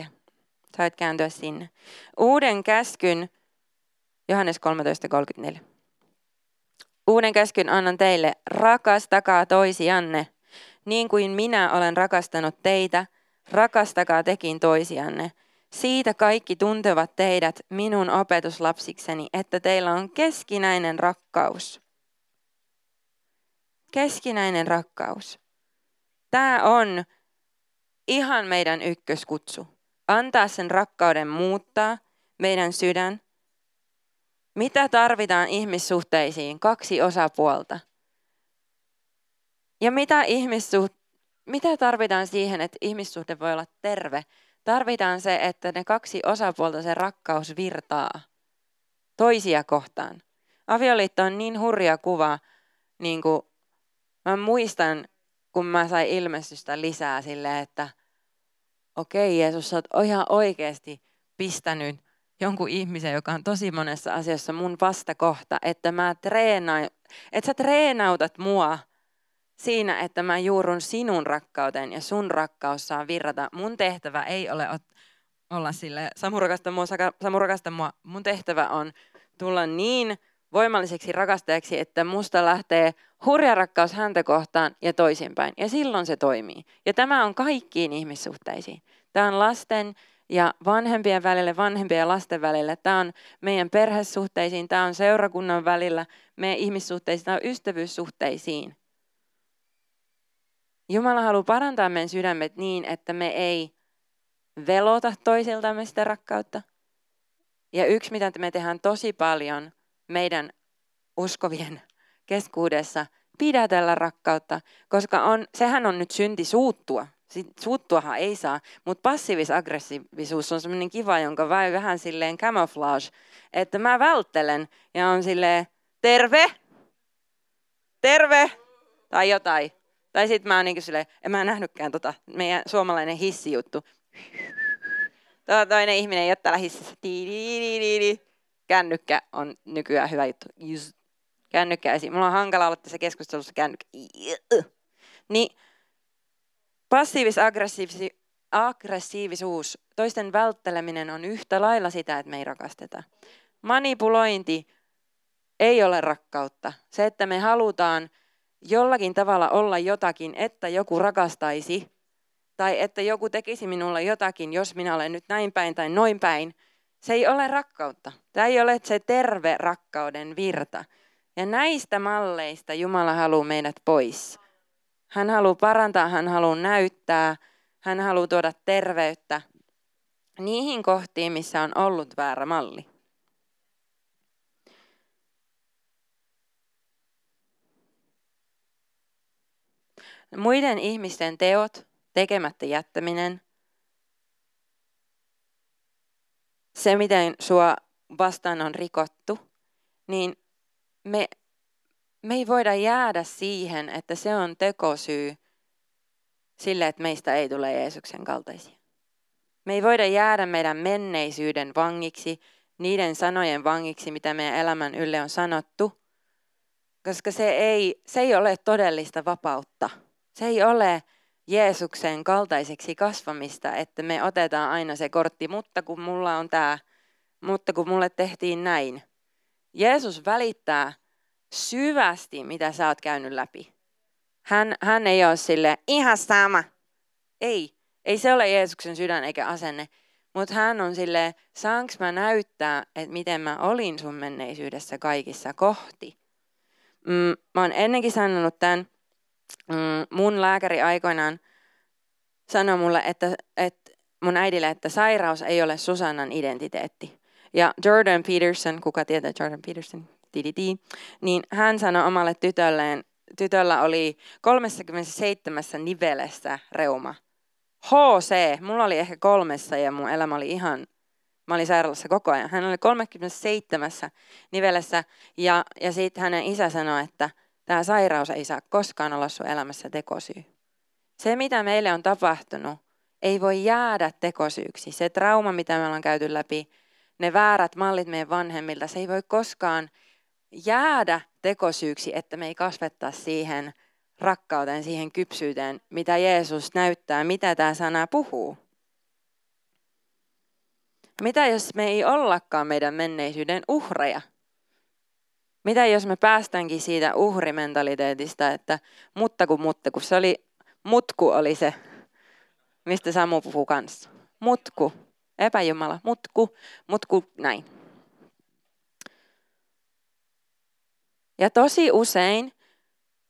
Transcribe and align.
13.34. 0.00 0.04
Sait 0.76 0.96
kääntyä 0.96 1.28
sinne. 1.28 1.70
Uuden 2.18 2.62
käskyn, 2.62 3.30
Johannes 4.28 4.60
13.34. 5.46 5.71
Uuden 7.06 7.32
käskyn 7.32 7.68
annan 7.68 7.98
teille, 7.98 8.32
rakastakaa 8.46 9.46
toisianne, 9.46 10.26
niin 10.84 11.08
kuin 11.08 11.30
minä 11.30 11.72
olen 11.72 11.96
rakastanut 11.96 12.62
teitä, 12.62 13.06
rakastakaa 13.50 14.22
tekin 14.22 14.60
toisianne. 14.60 15.32
Siitä 15.72 16.14
kaikki 16.14 16.56
tuntevat 16.56 17.16
teidät 17.16 17.60
minun 17.68 18.10
opetuslapsikseni, 18.10 19.28
että 19.32 19.60
teillä 19.60 19.92
on 19.92 20.10
keskinäinen 20.10 20.98
rakkaus. 20.98 21.80
Keskinäinen 23.92 24.66
rakkaus. 24.66 25.40
Tämä 26.30 26.62
on 26.62 27.04
ihan 28.08 28.46
meidän 28.46 28.82
ykköskutsu. 28.82 29.66
Antaa 30.08 30.48
sen 30.48 30.70
rakkauden 30.70 31.28
muuttaa 31.28 31.98
meidän 32.38 32.72
sydän. 32.72 33.20
Mitä 34.54 34.88
tarvitaan 34.88 35.48
ihmissuhteisiin? 35.48 36.60
Kaksi 36.60 37.02
osapuolta. 37.02 37.80
Ja 39.80 39.90
mitä, 39.90 40.22
ihmissuht- 40.22 41.02
mitä 41.46 41.76
tarvitaan 41.76 42.26
siihen, 42.26 42.60
että 42.60 42.78
ihmissuhde 42.80 43.38
voi 43.38 43.52
olla 43.52 43.66
terve? 43.82 44.24
Tarvitaan 44.64 45.20
se, 45.20 45.36
että 45.36 45.72
ne 45.74 45.84
kaksi 45.84 46.20
osapuolta, 46.26 46.82
se 46.82 46.94
rakkaus 46.94 47.56
virtaa 47.56 48.20
toisia 49.16 49.64
kohtaan. 49.64 50.22
Avioliitto 50.66 51.22
on 51.22 51.38
niin 51.38 51.60
hurja 51.60 51.98
kuva, 51.98 52.38
niin 52.98 53.22
kuin 53.22 53.42
mä 54.24 54.36
muistan, 54.36 55.08
kun 55.52 55.66
mä 55.66 55.88
sain 55.88 56.08
ilmestystä 56.08 56.80
lisää 56.80 57.22
silleen, 57.22 57.62
että 57.62 57.88
okei 58.96 59.38
Jeesus, 59.38 59.70
sä 59.70 59.76
oot 59.76 60.04
ihan 60.04 60.26
oikeasti 60.28 61.02
pistänyt 61.36 62.00
jonkun 62.42 62.68
ihmisen, 62.68 63.12
joka 63.12 63.32
on 63.32 63.44
tosi 63.44 63.70
monessa 63.70 64.14
asiassa 64.14 64.52
mun 64.52 64.76
vastakohta, 64.80 65.58
että 65.62 65.92
mä 65.92 66.14
treenaan, 66.20 66.88
että 67.32 67.46
sä 67.46 67.54
treenautat 67.54 68.38
mua 68.38 68.78
siinä, 69.56 70.00
että 70.00 70.22
mä 70.22 70.38
juurun 70.38 70.80
sinun 70.80 71.26
rakkauteen 71.26 71.92
ja 71.92 72.00
sun 72.00 72.30
rakkaus 72.30 72.88
saa 72.88 73.06
virrata. 73.06 73.48
Mun 73.52 73.76
tehtävä 73.76 74.22
ei 74.22 74.50
ole 74.50 74.68
olla 75.50 75.72
sille 75.72 76.10
Samu 76.16 76.40
rakasta 76.40 76.70
mua, 76.70 76.84
Samu 77.22 77.38
rakasta 77.38 77.70
mua. 77.70 77.92
Mun 78.02 78.22
tehtävä 78.22 78.68
on 78.68 78.92
tulla 79.38 79.66
niin 79.66 80.18
voimalliseksi 80.52 81.12
rakastajaksi, 81.12 81.78
että 81.78 82.04
musta 82.04 82.44
lähtee 82.44 82.94
hurja 83.26 83.54
rakkaus 83.54 83.92
häntä 83.92 84.24
kohtaan 84.24 84.76
ja 84.82 84.92
toisinpäin. 84.92 85.52
Ja 85.56 85.68
silloin 85.68 86.06
se 86.06 86.16
toimii. 86.16 86.64
Ja 86.86 86.94
tämä 86.94 87.24
on 87.24 87.34
kaikkiin 87.34 87.92
ihmissuhteisiin. 87.92 88.82
Tämä 89.12 89.28
on 89.28 89.38
lasten 89.38 89.94
ja 90.28 90.54
vanhempien 90.64 91.22
välille, 91.22 91.56
vanhempien 91.56 91.98
ja 91.98 92.08
lasten 92.08 92.40
välille. 92.40 92.76
Tämä 92.76 93.00
on 93.00 93.12
meidän 93.40 93.70
perhesuhteisiin, 93.70 94.68
tämä 94.68 94.84
on 94.84 94.94
seurakunnan 94.94 95.64
välillä, 95.64 96.06
meidän 96.36 96.58
ihmissuhteisiin, 96.58 97.24
tämä 97.24 97.34
on 97.34 97.50
ystävyyssuhteisiin. 97.50 98.76
Jumala 100.88 101.22
haluaa 101.22 101.42
parantaa 101.42 101.88
meidän 101.88 102.08
sydämet 102.08 102.56
niin, 102.56 102.84
että 102.84 103.12
me 103.12 103.28
ei 103.28 103.74
velota 104.66 105.12
toisiltamme 105.24 105.84
sitä 105.84 106.04
rakkautta. 106.04 106.62
Ja 107.72 107.86
yksi, 107.86 108.12
mitä 108.12 108.32
me 108.38 108.50
tehdään 108.50 108.80
tosi 108.80 109.12
paljon 109.12 109.72
meidän 110.08 110.50
uskovien 111.16 111.82
keskuudessa, 112.26 113.06
pidätellä 113.38 113.94
rakkautta, 113.94 114.60
koska 114.88 115.24
on, 115.24 115.46
sehän 115.54 115.86
on 115.86 115.98
nyt 115.98 116.10
synti 116.10 116.44
suuttua. 116.44 117.06
Suuttuahan 117.60 118.18
ei 118.18 118.36
saa, 118.36 118.60
mutta 118.84 119.10
passiivis-aggressiivisuus 119.10 120.52
on 120.52 120.60
semmoinen 120.60 120.90
kiva, 120.90 121.18
jonka 121.18 121.48
vai 121.48 121.72
vähän 121.72 121.98
silleen 121.98 122.38
camouflage, 122.38 123.08
että 123.52 123.78
mä 123.78 123.98
välttelen 123.98 124.68
ja 124.94 125.08
on 125.08 125.22
silleen 125.22 125.66
terve, 126.00 126.46
terve 128.00 128.50
tai 129.08 129.30
jotain. 129.30 129.70
Tai 130.12 130.28
sitten 130.28 130.48
mä 130.48 130.56
oon 130.56 130.64
niin 130.64 130.82
silleen, 130.82 131.06
en 131.22 131.30
mä 131.30 131.44
nähnytkään 131.44 131.92
tota 131.92 132.14
meidän 132.26 132.62
suomalainen 132.66 133.16
hissijuttu. 133.16 133.84
Tuo 135.46 135.66
toinen 135.68 135.94
ihminen 135.94 136.24
ei 136.24 136.30
ole 136.30 136.36
täällä 136.36 136.58
hississä. 136.58 136.94
Kännykkä 138.66 139.22
on 139.32 139.54
nykyään 139.64 140.10
hyvä 140.10 140.26
juttu. 140.26 140.46
Kännykkä 141.48 141.94
esiin. 141.94 142.12
Mulla 142.12 142.26
on 142.26 142.32
hankala 142.32 142.66
olla 142.66 142.76
tässä 142.76 142.98
keskustelussa 142.98 143.52
kännykkä. 143.52 143.86
Niin 145.28 145.56
passiivis-aggressiivisuus, 146.92 149.78
toisten 149.96 150.32
vältteleminen 150.32 151.10
on 151.10 151.24
yhtä 151.24 151.60
lailla 151.60 151.90
sitä, 151.90 152.18
että 152.18 152.30
me 152.30 152.38
ei 152.38 152.44
rakasteta. 152.44 153.02
Manipulointi 153.62 154.66
ei 155.60 155.82
ole 155.82 156.00
rakkautta. 156.00 156.72
Se, 156.90 157.06
että 157.06 157.26
me 157.26 157.38
halutaan 157.38 158.10
jollakin 158.60 159.14
tavalla 159.14 159.48
olla 159.48 159.78
jotakin, 159.78 160.34
että 160.34 160.68
joku 160.68 160.98
rakastaisi, 160.98 161.92
tai 162.56 162.80
että 162.80 163.02
joku 163.02 163.30
tekisi 163.30 163.66
minulle 163.66 164.02
jotakin, 164.02 164.52
jos 164.52 164.74
minä 164.74 164.94
olen 164.94 165.12
nyt 165.12 165.24
näin 165.28 165.52
päin 165.52 165.74
tai 165.74 165.88
noin 165.88 166.20
päin, 166.20 166.54
se 167.00 167.12
ei 167.12 167.26
ole 167.26 167.48
rakkautta. 167.48 168.12
Tämä 168.32 168.46
ei 168.46 168.60
ole 168.60 168.80
se 168.82 168.98
terve 168.98 169.56
rakkauden 169.58 170.36
virta. 170.36 170.84
Ja 171.36 171.46
näistä 171.46 171.98
malleista 171.98 172.74
Jumala 172.74 173.12
haluaa 173.12 173.44
meidät 173.44 173.76
pois. 173.84 174.41
Hän 175.12 175.30
haluaa 175.30 175.54
parantaa, 175.54 176.08
hän 176.08 176.28
haluaa 176.28 176.56
näyttää, 176.56 177.36
hän 177.80 178.00
haluaa 178.00 178.26
tuoda 178.26 178.52
terveyttä 178.64 179.42
niihin 180.38 180.82
kohtiin, 180.82 181.32
missä 181.32 181.62
on 181.62 181.72
ollut 181.74 182.14
väärä 182.16 182.46
malli. 182.46 182.86
Muiden 190.36 190.78
ihmisten 190.78 191.38
teot, 191.38 191.86
tekemättä 192.12 192.66
jättäminen, 192.66 193.40
se 196.74 196.96
miten 196.96 197.34
sua 197.40 197.76
vastaan 198.18 198.62
on 198.62 198.74
rikottu, 198.74 199.38
niin 200.06 200.36
me, 201.04 201.28
me 202.22 202.34
ei 202.34 202.46
voida 202.46 202.74
jäädä 202.74 203.22
siihen, 203.22 203.88
että 203.88 204.14
se 204.14 204.36
on 204.36 204.56
tekosyy 204.56 205.34
sille, 206.60 206.86
että 206.86 207.02
meistä 207.02 207.34
ei 207.34 207.48
tule 207.48 207.72
Jeesuksen 207.72 208.24
kaltaisia. 208.24 208.76
Me 209.64 209.74
ei 209.74 209.82
voida 209.82 210.06
jäädä 210.06 210.46
meidän 210.46 210.76
menneisyyden 210.76 211.72
vangiksi, 211.76 212.40
niiden 212.78 213.14
sanojen 213.14 213.64
vangiksi, 213.64 214.10
mitä 214.10 214.34
meidän 214.34 214.58
elämän 214.58 214.94
ylle 214.94 215.22
on 215.22 215.28
sanottu, 215.28 216.02
koska 217.04 217.30
se 217.30 217.50
ei, 217.50 218.02
se 218.06 218.20
ei 218.20 218.34
ole 218.34 218.56
todellista 218.56 219.24
vapautta. 219.24 219.90
Se 220.34 220.46
ei 220.46 220.62
ole 220.62 221.02
Jeesuksen 221.46 222.24
kaltaiseksi 222.24 222.94
kasvamista, 222.94 223.76
että 223.76 224.02
me 224.02 224.22
otetaan 224.22 224.70
aina 224.70 224.96
se 224.96 225.08
kortti, 225.08 225.48
mutta 225.48 225.82
kun 225.82 226.00
mulla 226.00 226.36
on 226.36 226.48
tämä, 226.48 226.78
mutta 227.40 227.72
kun 227.72 227.88
mulle 227.88 228.10
tehtiin 228.10 228.64
näin. 228.64 229.02
Jeesus 229.72 230.24
välittää 230.26 230.92
syvästi, 231.52 232.44
mitä 232.44 232.72
sä 232.72 232.88
oot 232.88 233.00
käynyt 233.00 233.32
läpi. 233.32 233.72
Hän, 234.42 234.74
hän 234.82 235.06
ei 235.06 235.24
ole 235.24 235.36
sille 235.36 235.78
ihan 235.88 236.18
sama. 236.18 236.64
Ei, 237.40 237.74
ei 238.04 238.18
se 238.18 238.32
ole 238.32 238.48
Jeesuksen 238.48 238.96
sydän 238.96 239.24
eikä 239.24 239.46
asenne. 239.46 239.88
Mutta 240.34 240.54
hän 240.54 240.80
on 240.80 240.94
sille, 240.94 241.34
saanko 241.56 241.92
mä 242.00 242.12
näyttää, 242.12 242.82
että 242.96 243.12
miten 243.12 243.40
mä 243.40 243.56
olin 243.56 243.98
sun 243.98 244.14
menneisyydessä 244.14 244.98
kaikissa 244.98 245.54
kohti. 245.54 246.18
Mm, 247.06 247.34
mä 247.54 247.60
oon 247.60 247.72
ennenkin 247.72 248.12
sanonut 248.12 248.58
tämän, 248.58 248.88
mm, 249.68 249.76
mun 250.10 250.40
lääkäri 250.40 250.82
aikoinaan 250.82 251.40
sanoi 252.48 252.78
mulle, 252.78 253.02
että, 253.06 253.34
että 253.56 253.90
mun 254.24 254.36
äidille, 254.36 254.68
että 254.68 254.88
sairaus 254.88 255.42
ei 255.42 255.62
ole 255.62 255.76
Susannan 255.76 256.32
identiteetti. 256.32 257.20
Ja 257.54 257.74
Jordan 257.84 258.22
Peterson, 258.22 258.80
kuka 258.80 259.04
tietää 259.04 259.32
Jordan 259.40 259.62
Peterson, 259.66 260.08
tididi, 260.32 260.76
niin 261.20 261.42
hän 261.50 261.78
sanoi 261.78 262.06
omalle 262.06 262.34
tytölleen, 262.34 263.04
tytöllä 263.38 263.82
oli 263.82 264.16
37 264.40 265.62
nivelessä 265.78 266.58
reuma. 266.72 267.14
HC, 267.86 268.60
mulla 268.60 268.84
oli 268.84 268.98
ehkä 268.98 269.16
kolmessa 269.16 269.76
ja 269.76 269.92
mun 269.92 270.10
elämä 270.10 270.34
oli 270.34 270.50
ihan, 270.50 270.86
mä 271.46 271.54
olin 271.54 271.66
sairaalassa 271.66 272.08
koko 272.08 272.30
ajan. 272.30 272.50
Hän 272.50 272.64
oli 272.64 272.78
37 272.78 273.90
nivelessä 274.52 275.04
ja, 275.36 275.64
ja 275.80 275.92
sitten 275.92 276.22
hänen 276.22 276.44
isä 276.44 276.70
sanoi, 276.70 277.02
että– 277.02 277.30
Tämä 277.64 277.82
sairaus 277.82 278.30
ei 278.30 278.44
saa 278.44 278.60
koskaan 278.68 279.12
olla 279.12 279.28
sun 279.28 279.46
elämässä 279.46 279.90
tekosyy. 279.90 280.44
Se, 281.18 281.36
mitä 281.36 281.62
meille 281.62 281.92
on 281.92 282.02
tapahtunut, 282.02 282.78
ei 283.22 283.40
voi 283.40 283.64
jäädä 283.64 284.10
tekosyyksi. 284.20 284.92
Se 284.92 285.08
trauma, 285.08 285.52
mitä 285.52 285.78
me 285.78 285.86
ollaan 285.86 286.02
käyty 286.02 286.34
läpi, 286.34 286.68
ne 287.18 287.32
väärät 287.32 287.76
mallit 287.76 288.08
meidän 288.08 288.28
vanhemmilta, 288.28 288.86
se 288.86 288.98
ei 288.98 289.08
voi 289.08 289.22
koskaan 289.28 289.90
jäädä 290.52 291.20
tekosyyksi, 291.42 292.12
että 292.14 292.36
me 292.36 292.46
ei 292.46 292.54
kasvetta 292.54 293.10
siihen 293.10 293.72
rakkauteen, 294.18 294.84
siihen 294.84 295.12
kypsyyteen, 295.12 295.80
mitä 295.90 296.18
Jeesus 296.18 296.74
näyttää, 296.74 297.24
mitä 297.24 297.54
tämä 297.54 297.74
sana 297.74 298.06
puhuu. 298.06 298.58
Mitä 301.22 301.46
jos 301.46 301.74
me 301.74 301.88
ei 301.88 302.04
ollakaan 302.04 302.66
meidän 302.66 302.94
menneisyyden 302.94 303.62
uhreja? 303.68 304.20
Mitä 305.64 305.86
jos 305.86 306.06
me 306.06 306.16
päästäänkin 306.16 306.80
siitä 306.80 307.14
uhrimentaliteetista, 307.14 308.50
että 308.50 308.78
mutta 309.14 309.46
kun 309.46 309.60
mutta, 309.60 309.90
kun 309.90 310.02
se 310.02 310.16
oli, 310.16 310.44
mutku 310.82 311.28
oli 311.28 311.54
se, 311.54 311.74
mistä 312.86 313.12
Samu 313.12 313.40
puhuu 313.40 313.66
kanssa. 313.66 314.10
Mutku. 314.40 314.92
epäjumala, 315.38 316.00
mutku, 316.02 316.56
mutku, 316.86 317.24
näin. 317.38 317.81
Ja 321.42 321.50
tosi 321.50 321.92
usein 321.92 322.52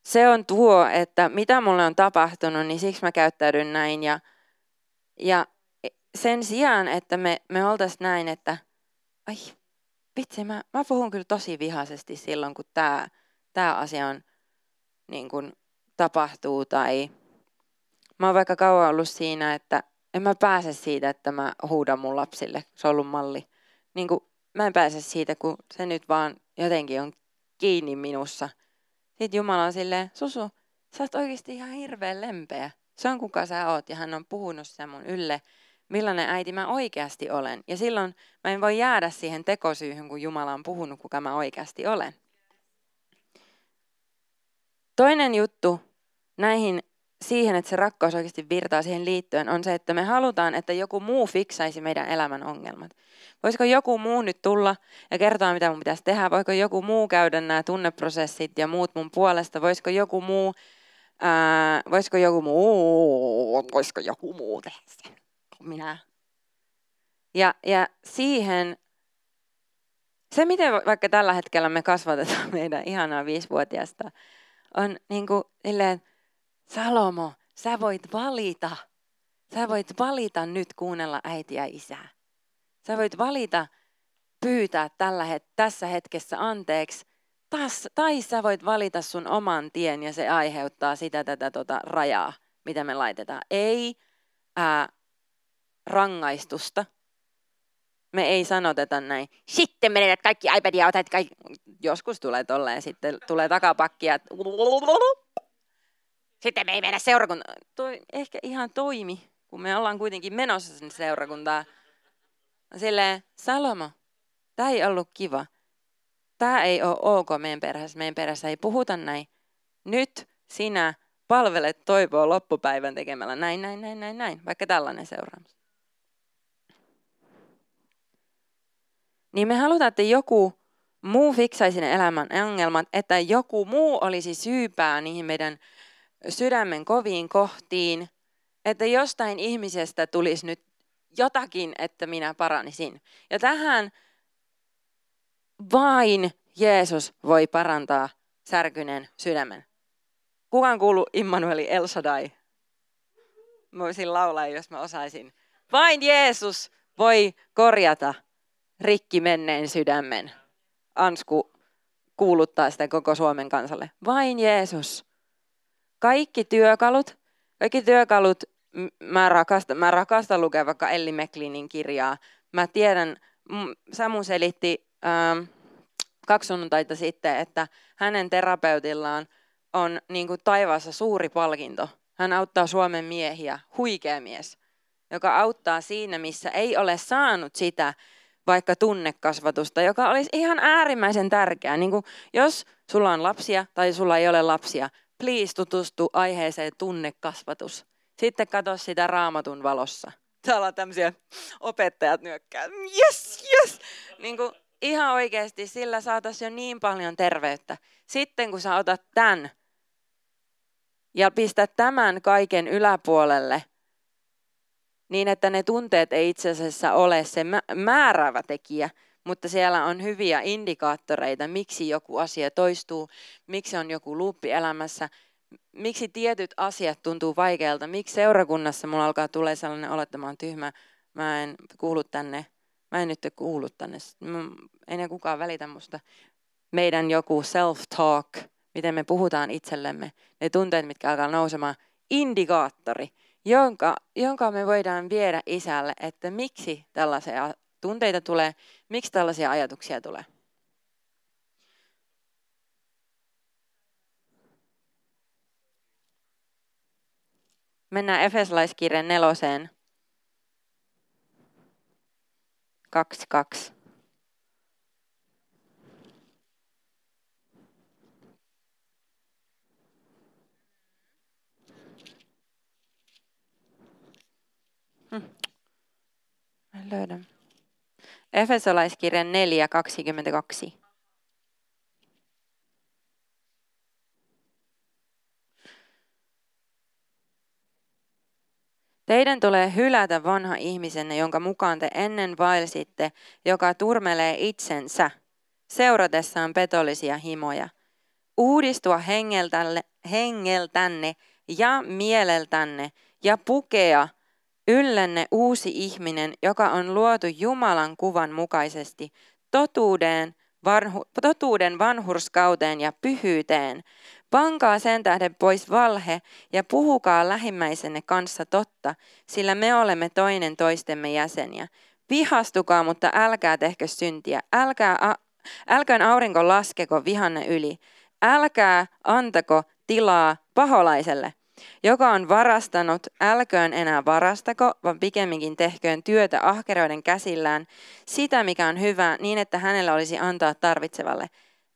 se 0.05 0.29
on 0.29 0.47
tuo, 0.47 0.87
että 0.87 1.29
mitä 1.29 1.61
mulle 1.61 1.87
on 1.87 1.97
tapahtunut, 1.97 2.67
niin 2.67 2.81
siksi 2.81 3.03
mä 3.03 3.13
käyttäydyn 3.13 3.73
näin. 3.73 4.03
Ja, 4.03 4.21
ja 5.19 5.47
sen 6.15 6.45
sijaan, 6.45 6.89
että 6.89 7.17
me, 7.17 7.43
me 7.49 7.67
oltaisiin 7.67 7.97
näin, 8.01 8.29
että 8.29 8.57
ai 9.27 9.35
vitsi, 10.17 10.45
mä, 10.45 10.63
mä 10.73 10.85
puhun 10.89 11.11
kyllä 11.11 11.25
tosi 11.25 11.59
vihaisesti 11.59 12.17
silloin, 12.17 12.55
kun 12.55 12.65
tämä 12.75 13.09
tää 13.53 13.79
asia 13.79 14.07
on, 14.07 14.23
niin 15.09 15.29
kun, 15.29 15.53
tapahtuu. 15.97 16.65
Tai 16.65 17.11
mä 18.19 18.27
oon 18.27 18.35
vaikka 18.35 18.57
kauan 18.57 18.91
ollut 18.91 19.09
siinä, 19.09 19.55
että 19.55 19.83
en 20.15 20.23
mä 20.23 20.35
pääse 20.35 20.73
siitä, 20.73 21.11
että 21.11 21.33
mä 21.33 21.53
huudan 21.69 21.99
mun 21.99 22.17
lapsille. 22.17 22.65
Se 22.75 22.89
on 22.89 22.93
ollut 22.93 23.09
malli. 23.09 23.49
Niin 23.95 24.09
kun, 24.09 24.27
mä 24.55 24.67
en 24.67 24.73
pääse 24.73 25.01
siitä, 25.01 25.35
kun 25.37 25.57
se 25.75 25.87
nyt 25.87 26.09
vaan 26.09 26.37
jotenkin 26.59 27.03
on 27.03 27.13
kiinni 27.63 27.97
minussa. 27.97 28.49
Sitten 29.19 29.39
Jumala 29.39 29.65
on 29.65 29.73
silleen, 29.73 30.11
Susu, 30.15 30.51
sä 30.97 31.05
oot 31.05 31.15
oikeasti 31.15 31.55
ihan 31.55 31.71
hirveän 31.71 32.21
lempeä. 32.21 32.71
Se 32.97 33.09
on 33.09 33.19
kuka 33.19 33.47
sä 33.47 33.71
oot 33.71 33.89
ja 33.89 33.97
hän 33.97 34.15
on 34.15 34.25
puhunut 34.25 34.69
sen 34.69 34.89
mun 34.89 35.07
ylle, 35.07 35.43
millainen 35.89 36.29
äiti 36.29 36.53
mä 36.53 36.67
oikeasti 36.67 37.31
olen. 37.31 37.65
Ja 37.69 37.77
silloin 37.77 38.15
mä 38.45 38.51
en 38.51 38.61
voi 38.61 38.79
jäädä 38.79 39.11
siihen 39.11 39.45
tekosyyhyn, 39.45 40.09
kun 40.09 40.23
Jumala 40.23 40.55
on 40.55 40.63
puhunut, 40.63 41.01
kuka 41.01 41.21
mä 41.21 41.35
oikeasti 41.35 41.87
olen. 41.87 42.15
Toinen 44.97 45.35
juttu 45.35 45.81
näihin 46.37 46.83
siihen, 47.23 47.57
että 47.57 47.69
se 47.69 47.77
rakkaus 47.77 48.15
oikeasti 48.15 48.47
virtaa 48.51 48.83
siihen 48.83 49.05
liittyen, 49.05 49.49
on 49.49 49.65
se, 49.65 49.75
että 49.75 49.95
me 49.95 50.03
halutaan, 50.03 50.55
että 50.55 50.73
joku 50.73 51.01
muu 51.01 51.27
fiksaisi 51.27 51.81
meidän 51.81 52.09
elämän 52.09 52.43
ongelmat. 52.43 52.91
Voisiko 53.43 53.65
joku 53.65 53.99
muu 53.99 54.23
nyt 54.23 54.43
tulla 54.43 54.77
ja 55.11 55.19
kertoa, 55.19 55.53
mitä 55.53 55.71
mun 55.71 55.79
pitäisi 55.79 56.05
tehdä? 56.05 56.31
Voiko 56.31 56.53
joku 56.53 56.83
muu 56.83 57.09
käydä 57.09 57.41
nämä 57.41 57.63
tunneprosessit 57.63 58.59
ja 58.59 58.67
muut 58.67 58.91
mun 58.95 59.11
puolesta? 59.11 59.61
Voisiko 59.61 59.91
joku 59.91 60.21
muu, 60.21 60.55
ää, 61.21 61.83
voisiko 61.91 62.17
joku 62.17 62.43
muu, 62.43 63.65
voisiko 63.73 64.01
joku 64.01 64.33
muu 64.33 64.63
tehdä 64.63 64.79
sen 64.87 65.17
minä? 65.61 65.99
Ja, 67.35 67.55
ja 67.67 67.89
siihen, 68.05 68.77
se 70.35 70.45
miten 70.45 70.73
vaikka 70.73 71.09
tällä 71.09 71.33
hetkellä 71.33 71.69
me 71.69 71.83
kasvatetaan 71.83 72.51
meidän 72.53 72.83
ihanaa 72.87 73.25
viisivuotiaasta, 73.25 74.11
on 74.77 74.97
niin 75.09 75.27
kuin 75.27 75.45
silleen, 75.67 76.03
Salomo, 76.75 77.33
sä 77.55 77.81
voit 77.81 78.13
valita. 78.13 78.77
Sä 79.55 79.69
voit 79.69 79.87
valita 79.99 80.47
nyt 80.47 80.75
kuunnella 80.75 81.21
äitiä 81.25 81.67
ja 81.67 81.71
isää. 81.73 82.09
Sä 82.87 82.97
voit 82.97 83.19
valita 83.19 83.67
pyytää 84.41 84.89
tällä 84.99 85.25
het- 85.25 85.53
tässä 85.57 85.87
hetkessä 85.87 86.37
anteeksi. 86.41 87.05
Tas, 87.51 87.89
tai 87.95 88.23
sä 88.23 88.43
voit 88.43 88.65
valita 88.65 89.03
sun 89.03 89.27
oman 89.29 89.71
tien 89.73 90.03
ja 90.03 90.13
se 90.13 90.29
aiheuttaa 90.29 90.97
sitä 90.97 91.25
tätä 91.25 91.51
tota 91.51 91.81
rajaa, 91.83 92.33
mitä 92.65 92.85
me 92.85 92.95
laitetaan. 92.95 93.43
Ei 93.51 93.95
ää, 94.57 94.89
rangaistusta. 95.87 96.87
Me 98.13 98.29
ei 98.29 98.45
sanoteta 98.45 99.01
näin. 99.01 99.29
Sitten 99.49 99.93
menetät 99.93 100.23
kaikki 100.23 100.49
iPadia, 100.57 100.87
otat 100.87 101.09
kaikki. 101.09 101.35
Joskus 101.81 102.21
tulee 102.21 102.45
tolleen, 102.45 102.83
sitten 102.83 103.19
tulee 103.27 103.49
takapakkia. 103.49 104.19
Sitten 106.43 106.67
me 106.67 106.73
ei 106.73 106.81
mennä 106.81 106.99
seurakuntaan. 106.99 107.57
Toi 107.75 108.01
ehkä 108.13 108.39
ihan 108.43 108.71
toimi, 108.71 109.31
kun 109.49 109.63
me 109.63 109.77
ollaan 109.77 109.99
kuitenkin 109.99 110.35
menossa 110.35 110.75
sinne 110.75 110.95
seurakuntaan. 110.95 111.65
Silleen, 112.77 113.23
Salomo, 113.37 113.91
tämä 114.57 114.71
ei 114.71 114.85
ollut 114.85 115.11
kiva. 115.15 115.47
Tämä 116.39 116.63
ei 116.63 116.83
ole 116.83 116.97
ok 117.03 117.29
meidän 117.39 117.61
perheessä. 117.61 117.99
Meidän 117.99 118.15
perheessä 118.15 118.49
ei 118.49 118.57
puhuta 118.57 118.97
näin. 118.97 119.27
Nyt 119.85 120.29
sinä 120.51 120.95
palvelet 121.29 121.85
toivoa 121.85 122.29
loppupäivän 122.29 122.95
tekemällä 122.95 123.37
näin, 123.37 123.63
näin, 123.63 123.81
näin, 123.81 124.01
näin, 124.01 124.19
näin. 124.19 124.41
Vaikka 124.47 124.67
tällainen 124.67 125.07
seuraamus. 125.07 125.57
Niin 129.33 129.49
me 129.49 129.55
halutaan, 129.55 129.89
että 129.89 130.03
joku 130.03 130.53
muu 131.03 131.33
fiksaisi 131.33 131.81
ne 131.81 131.93
elämän 131.93 132.29
ongelmat, 132.45 132.89
että 132.93 133.19
joku 133.19 133.65
muu 133.65 133.99
olisi 134.01 134.35
syypää 134.35 135.01
niihin 135.01 135.25
meidän 135.25 135.59
sydämen 136.29 136.85
koviin 136.85 137.29
kohtiin, 137.29 138.09
että 138.65 138.87
jostain 138.87 139.39
ihmisestä 139.39 140.07
tulisi 140.07 140.47
nyt 140.47 140.61
jotakin, 141.19 141.75
että 141.79 142.07
minä 142.07 142.35
paranisin. 142.35 143.01
Ja 143.31 143.39
tähän 143.39 143.93
vain 145.73 146.31
Jeesus 146.57 147.15
voi 147.23 147.47
parantaa 147.47 148.09
särkyneen 148.45 149.09
sydämen. 149.17 149.65
Kukaan 150.51 150.79
kuulu 150.79 151.07
Immanueli 151.13 151.71
El 151.71 151.87
Shaddai? 151.87 152.31
Mä 153.71 153.85
voisin 153.85 154.13
laulaa, 154.13 154.47
jos 154.47 154.71
mä 154.71 154.81
osaisin. 154.81 155.33
Vain 155.73 156.03
Jeesus 156.03 156.71
voi 156.99 157.35
korjata 157.55 158.15
rikki 158.81 159.21
menneen 159.21 159.69
sydämen. 159.69 160.33
Ansku 160.95 161.53
kuuluttaa 162.17 162.71
sitä 162.71 162.89
koko 162.89 163.15
Suomen 163.15 163.49
kansalle. 163.49 163.91
Vain 164.05 164.39
Jeesus 164.39 165.12
kaikki 166.03 166.45
työkalut, 166.45 167.19
kaikki 167.59 167.83
työkalut, 167.83 168.45
mä 169.03 169.29
rakastan, 169.29 169.77
mä 169.77 169.91
rakastan 169.91 170.41
lukea 170.41 170.67
vaikka 170.67 170.91
Elli 170.91 171.13
Meklinin 171.13 171.69
kirjaa. 171.69 172.17
Mä 172.53 172.67
tiedän, 172.67 173.17
Samu 173.93 174.23
selitti 174.23 174.87
ähm, 175.07 175.45
kaksi 176.27 176.47
sunnuntaita 176.47 176.97
sitten, 176.97 177.37
että 177.37 177.69
hänen 177.97 178.31
terapeutillaan 178.31 179.27
on 179.73 180.01
niin 180.09 180.27
kuin 180.27 180.41
taivaassa 180.45 180.93
suuri 180.93 181.29
palkinto. 181.29 181.89
Hän 182.15 182.33
auttaa 182.33 182.67
Suomen 182.67 183.05
miehiä, 183.05 183.59
huikea 183.79 184.21
mies, 184.21 184.59
joka 185.11 185.41
auttaa 185.41 185.81
siinä, 185.81 186.19
missä 186.19 186.51
ei 186.51 186.77
ole 186.77 186.97
saanut 186.97 187.57
sitä 187.57 187.95
vaikka 188.47 188.77
tunnekasvatusta, 188.77 189.83
joka 189.83 190.11
olisi 190.11 190.31
ihan 190.33 190.59
äärimmäisen 190.59 191.31
tärkeää. 191.31 191.77
Niin 191.77 191.91
kuin 191.91 192.05
jos 192.33 192.65
sulla 192.91 193.13
on 193.13 193.23
lapsia 193.23 193.67
tai 193.75 193.93
sulla 193.93 194.19
ei 194.19 194.29
ole 194.29 194.43
lapsia, 194.43 194.89
please 195.23 195.55
tutustu 195.55 196.11
aiheeseen 196.13 196.73
tunnekasvatus. 196.79 197.87
Sitten 198.19 198.49
katso 198.49 198.77
sitä 198.77 199.07
raamatun 199.07 199.63
valossa. 199.63 200.13
Täällä 200.47 200.67
on 200.67 200.75
tämmöisiä 200.75 201.13
opettajat 201.61 202.23
nyökkää, 202.23 202.69
yes, 202.97 203.45
yes. 203.53 203.79
Niin 204.19 204.37
kuin 204.37 204.53
ihan 204.83 205.13
oikeasti 205.15 205.67
sillä 205.67 206.01
saataisiin 206.01 206.47
jo 206.47 206.57
niin 206.57 206.81
paljon 206.81 207.17
terveyttä. 207.17 207.77
Sitten 208.07 208.51
kun 208.51 208.61
sä 208.61 208.77
otat 208.77 209.03
tämän 209.15 209.51
ja 211.15 211.31
pistät 211.31 211.77
tämän 211.77 212.23
kaiken 212.23 212.69
yläpuolelle, 212.69 213.65
niin 215.09 215.29
että 215.29 215.51
ne 215.51 215.63
tunteet 215.63 216.13
ei 216.13 216.29
itse 216.29 216.51
asiassa 216.51 216.93
ole 216.93 217.25
se 217.25 217.45
määräävä 217.75 218.43
tekijä, 218.47 218.91
mutta 219.25 219.49
siellä 219.49 219.85
on 219.85 220.03
hyviä 220.03 220.41
indikaattoreita, 220.45 221.49
miksi 221.49 221.89
joku 221.89 222.17
asia 222.17 222.51
toistuu, 222.51 223.09
miksi 223.47 223.77
on 223.77 223.91
joku 223.91 224.19
luuppi 224.19 224.51
elämässä, 224.51 225.09
miksi 225.73 226.09
tietyt 226.09 226.55
asiat 226.57 227.03
tuntuu 227.03 227.37
vaikealta, 227.37 227.87
miksi 227.87 228.15
seurakunnassa 228.15 228.87
mulla 228.87 229.07
alkaa 229.07 229.29
tulee 229.29 229.57
sellainen 229.57 229.91
oon 229.91 230.37
tyhmä, 230.39 230.73
mä 231.15 231.43
en 231.43 231.55
kuulu 231.79 232.05
tänne, 232.05 232.47
mä 232.91 233.03
en 233.03 233.09
nyt 233.09 233.19
kuulu 233.37 233.69
tänne, 233.71 233.99
ei 234.89 234.97
ne 234.97 235.09
kukaan 235.09 235.39
välitä 235.39 235.67
musta. 235.67 236.01
Meidän 236.71 237.11
joku 237.11 237.43
self-talk, 237.43 238.43
miten 238.75 238.95
me 238.95 239.05
puhutaan 239.05 239.51
itsellemme, 239.51 240.13
ne 240.41 240.51
tunteet, 240.51 240.87
mitkä 240.87 241.11
alkaa 241.11 241.29
nousemaan, 241.29 241.75
indikaattori, 242.11 243.09
jonka, 243.45 243.97
jonka 244.17 244.51
me 244.51 244.67
voidaan 244.67 245.11
viedä 245.11 245.43
isälle, 245.47 245.93
että 246.01 246.31
miksi 246.31 246.85
tällaisia 246.93 247.55
tunteita 247.83 248.21
tulee, 248.21 248.55
miksi 248.89 249.13
tällaisia 249.13 249.51
ajatuksia 249.51 250.01
tulee. 250.01 250.25
Mennään 257.91 258.23
Efesolaiskirjan 258.23 259.09
neloseen. 259.09 259.71
2.2. 262.97 263.73
Hmm. 275.11 275.23
Mä 276.73 276.81
löydän. 276.91 277.32
Efesolaiskirjan 278.33 279.27
4.22. 279.27 280.73
Teidän 289.07 289.41
tulee 289.41 289.75
hylätä 289.75 290.23
vanha 290.23 290.55
ihmisenne, 290.55 291.17
jonka 291.17 291.41
mukaan 291.41 291.79
te 291.79 291.91
ennen 291.95 292.39
vaelsitte, 292.39 293.13
joka 293.45 293.75
turmelee 293.75 294.37
itsensä, 294.39 295.11
seuratessaan 295.69 296.53
petollisia 296.53 297.17
himoja. 297.17 297.69
Uudistua 298.37 298.99
hengeltänne, 300.11 301.13
ja 301.59 301.83
mieleltänne 301.87 302.93
ja 303.25 303.39
pukea 303.39 304.09
yllenne 304.69 305.27
uusi 305.31 305.71
ihminen, 305.75 306.35
joka 306.43 306.69
on 306.69 306.95
luotu 306.95 307.27
Jumalan 307.27 307.97
kuvan 307.97 308.33
mukaisesti, 308.33 309.13
totuuden, 309.51 310.35
vanhu, 310.65 311.05
totuuden 311.23 311.79
vanhurskauteen 311.79 312.81
ja 312.81 312.93
pyhyyteen. 312.93 313.81
Pankaa 314.31 314.79
sen 314.79 315.03
tähden 315.03 315.35
pois 315.35 315.71
valhe 315.71 316.19
ja 316.53 316.65
puhukaa 316.65 317.29
lähimmäisenne 317.29 318.03
kanssa 318.03 318.47
totta, 318.47 318.95
sillä 319.27 319.55
me 319.55 319.75
olemme 319.75 320.09
toinen 320.09 320.57
toistemme 320.57 321.13
jäseniä. 321.13 321.67
Vihastukaa, 322.11 322.85
mutta 322.85 323.11
älkää 323.15 323.59
tehkö 323.59 323.87
syntiä. 323.87 324.41
Älkää, 324.53 324.97
a, 325.01 325.15
älköön 325.69 326.03
aurinko 326.03 326.49
laskeko 326.49 327.05
vihanne 327.05 327.47
yli. 327.47 327.77
Älkää 328.23 328.87
antako 329.05 329.63
tilaa 329.87 330.37
paholaiselle. 330.55 331.35
Joka 331.83 332.11
on 332.11 332.29
varastanut, 332.29 333.07
älköön 333.21 333.73
enää 333.73 334.05
varastako, 334.05 334.73
vaan 334.85 335.01
pikemminkin 335.01 335.57
tehköön 335.57 336.03
työtä 336.03 336.41
ahkeroiden 336.43 337.03
käsillään, 337.03 337.67
sitä 338.07 338.45
mikä 338.45 338.67
on 338.67 338.81
hyvää, 338.81 339.17
niin 339.21 339.39
että 339.39 339.59
hänellä 339.59 339.95
olisi 339.95 340.19
antaa 340.19 340.55
tarvitsevalle. 340.55 341.27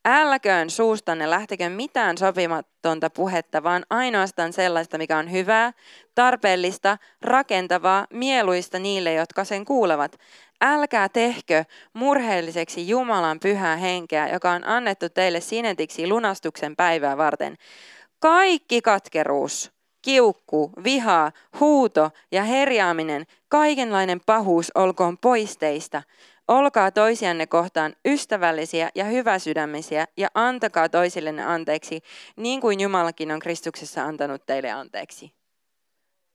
Älköön 0.09 0.71
suustanne 0.71 1.31
lähtekö 1.31 1.69
mitään 1.69 2.19
sopimatonta 2.19 3.11
puhetta, 3.11 3.63
vaan 3.63 3.85
ainoastaan 3.91 4.53
sellaista, 4.53 4.99
mikä 4.99 5.19
on 5.19 5.33
hyvää, 5.33 5.73
tarpeellista, 6.15 6.99
rakentavaa, 7.23 8.07
mieluista 8.13 8.79
niille, 8.79 9.13
jotka 9.15 9.45
sen 9.45 9.65
kuulevat. 9.65 10.17
Älkää 10.61 11.09
tehkö 11.09 11.65
murheelliseksi 11.93 12.89
Jumalan 12.89 13.41
pyhää 13.41 13.77
henkeä, 13.77 14.29
joka 14.29 14.51
on 14.51 14.69
annettu 14.69 15.09
teille 15.09 15.41
sinetiksi 15.41 16.09
lunastuksen 16.09 16.77
päivää 16.77 17.17
varten. 17.17 17.57
Kaikki 18.19 18.83
katkeruus, 18.83 19.76
kiukku, 20.07 20.73
viha, 20.85 21.33
huuto 21.61 22.11
ja 22.33 22.45
herjaaminen, 22.45 23.27
kaikenlainen 23.49 24.21
pahuus 24.27 24.73
olkoon 24.75 25.19
pois 25.19 25.59
teistä. 25.59 26.03
Olkaa 26.49 26.91
toisianne 26.91 27.47
kohtaan 27.47 27.97
ystävällisiä 28.09 28.91
ja 28.95 29.05
hyväsydämisiä 29.05 30.07
ja 30.17 30.29
antakaa 30.35 30.89
toisillenne 30.89 31.45
anteeksi, 31.45 32.01
niin 32.37 32.61
kuin 32.61 32.81
Jumalakin 32.81 33.33
on 33.33 33.41
Kristuksessa 33.41 34.05
antanut 34.05 34.47
teille 34.47 34.71
anteeksi. 34.71 35.33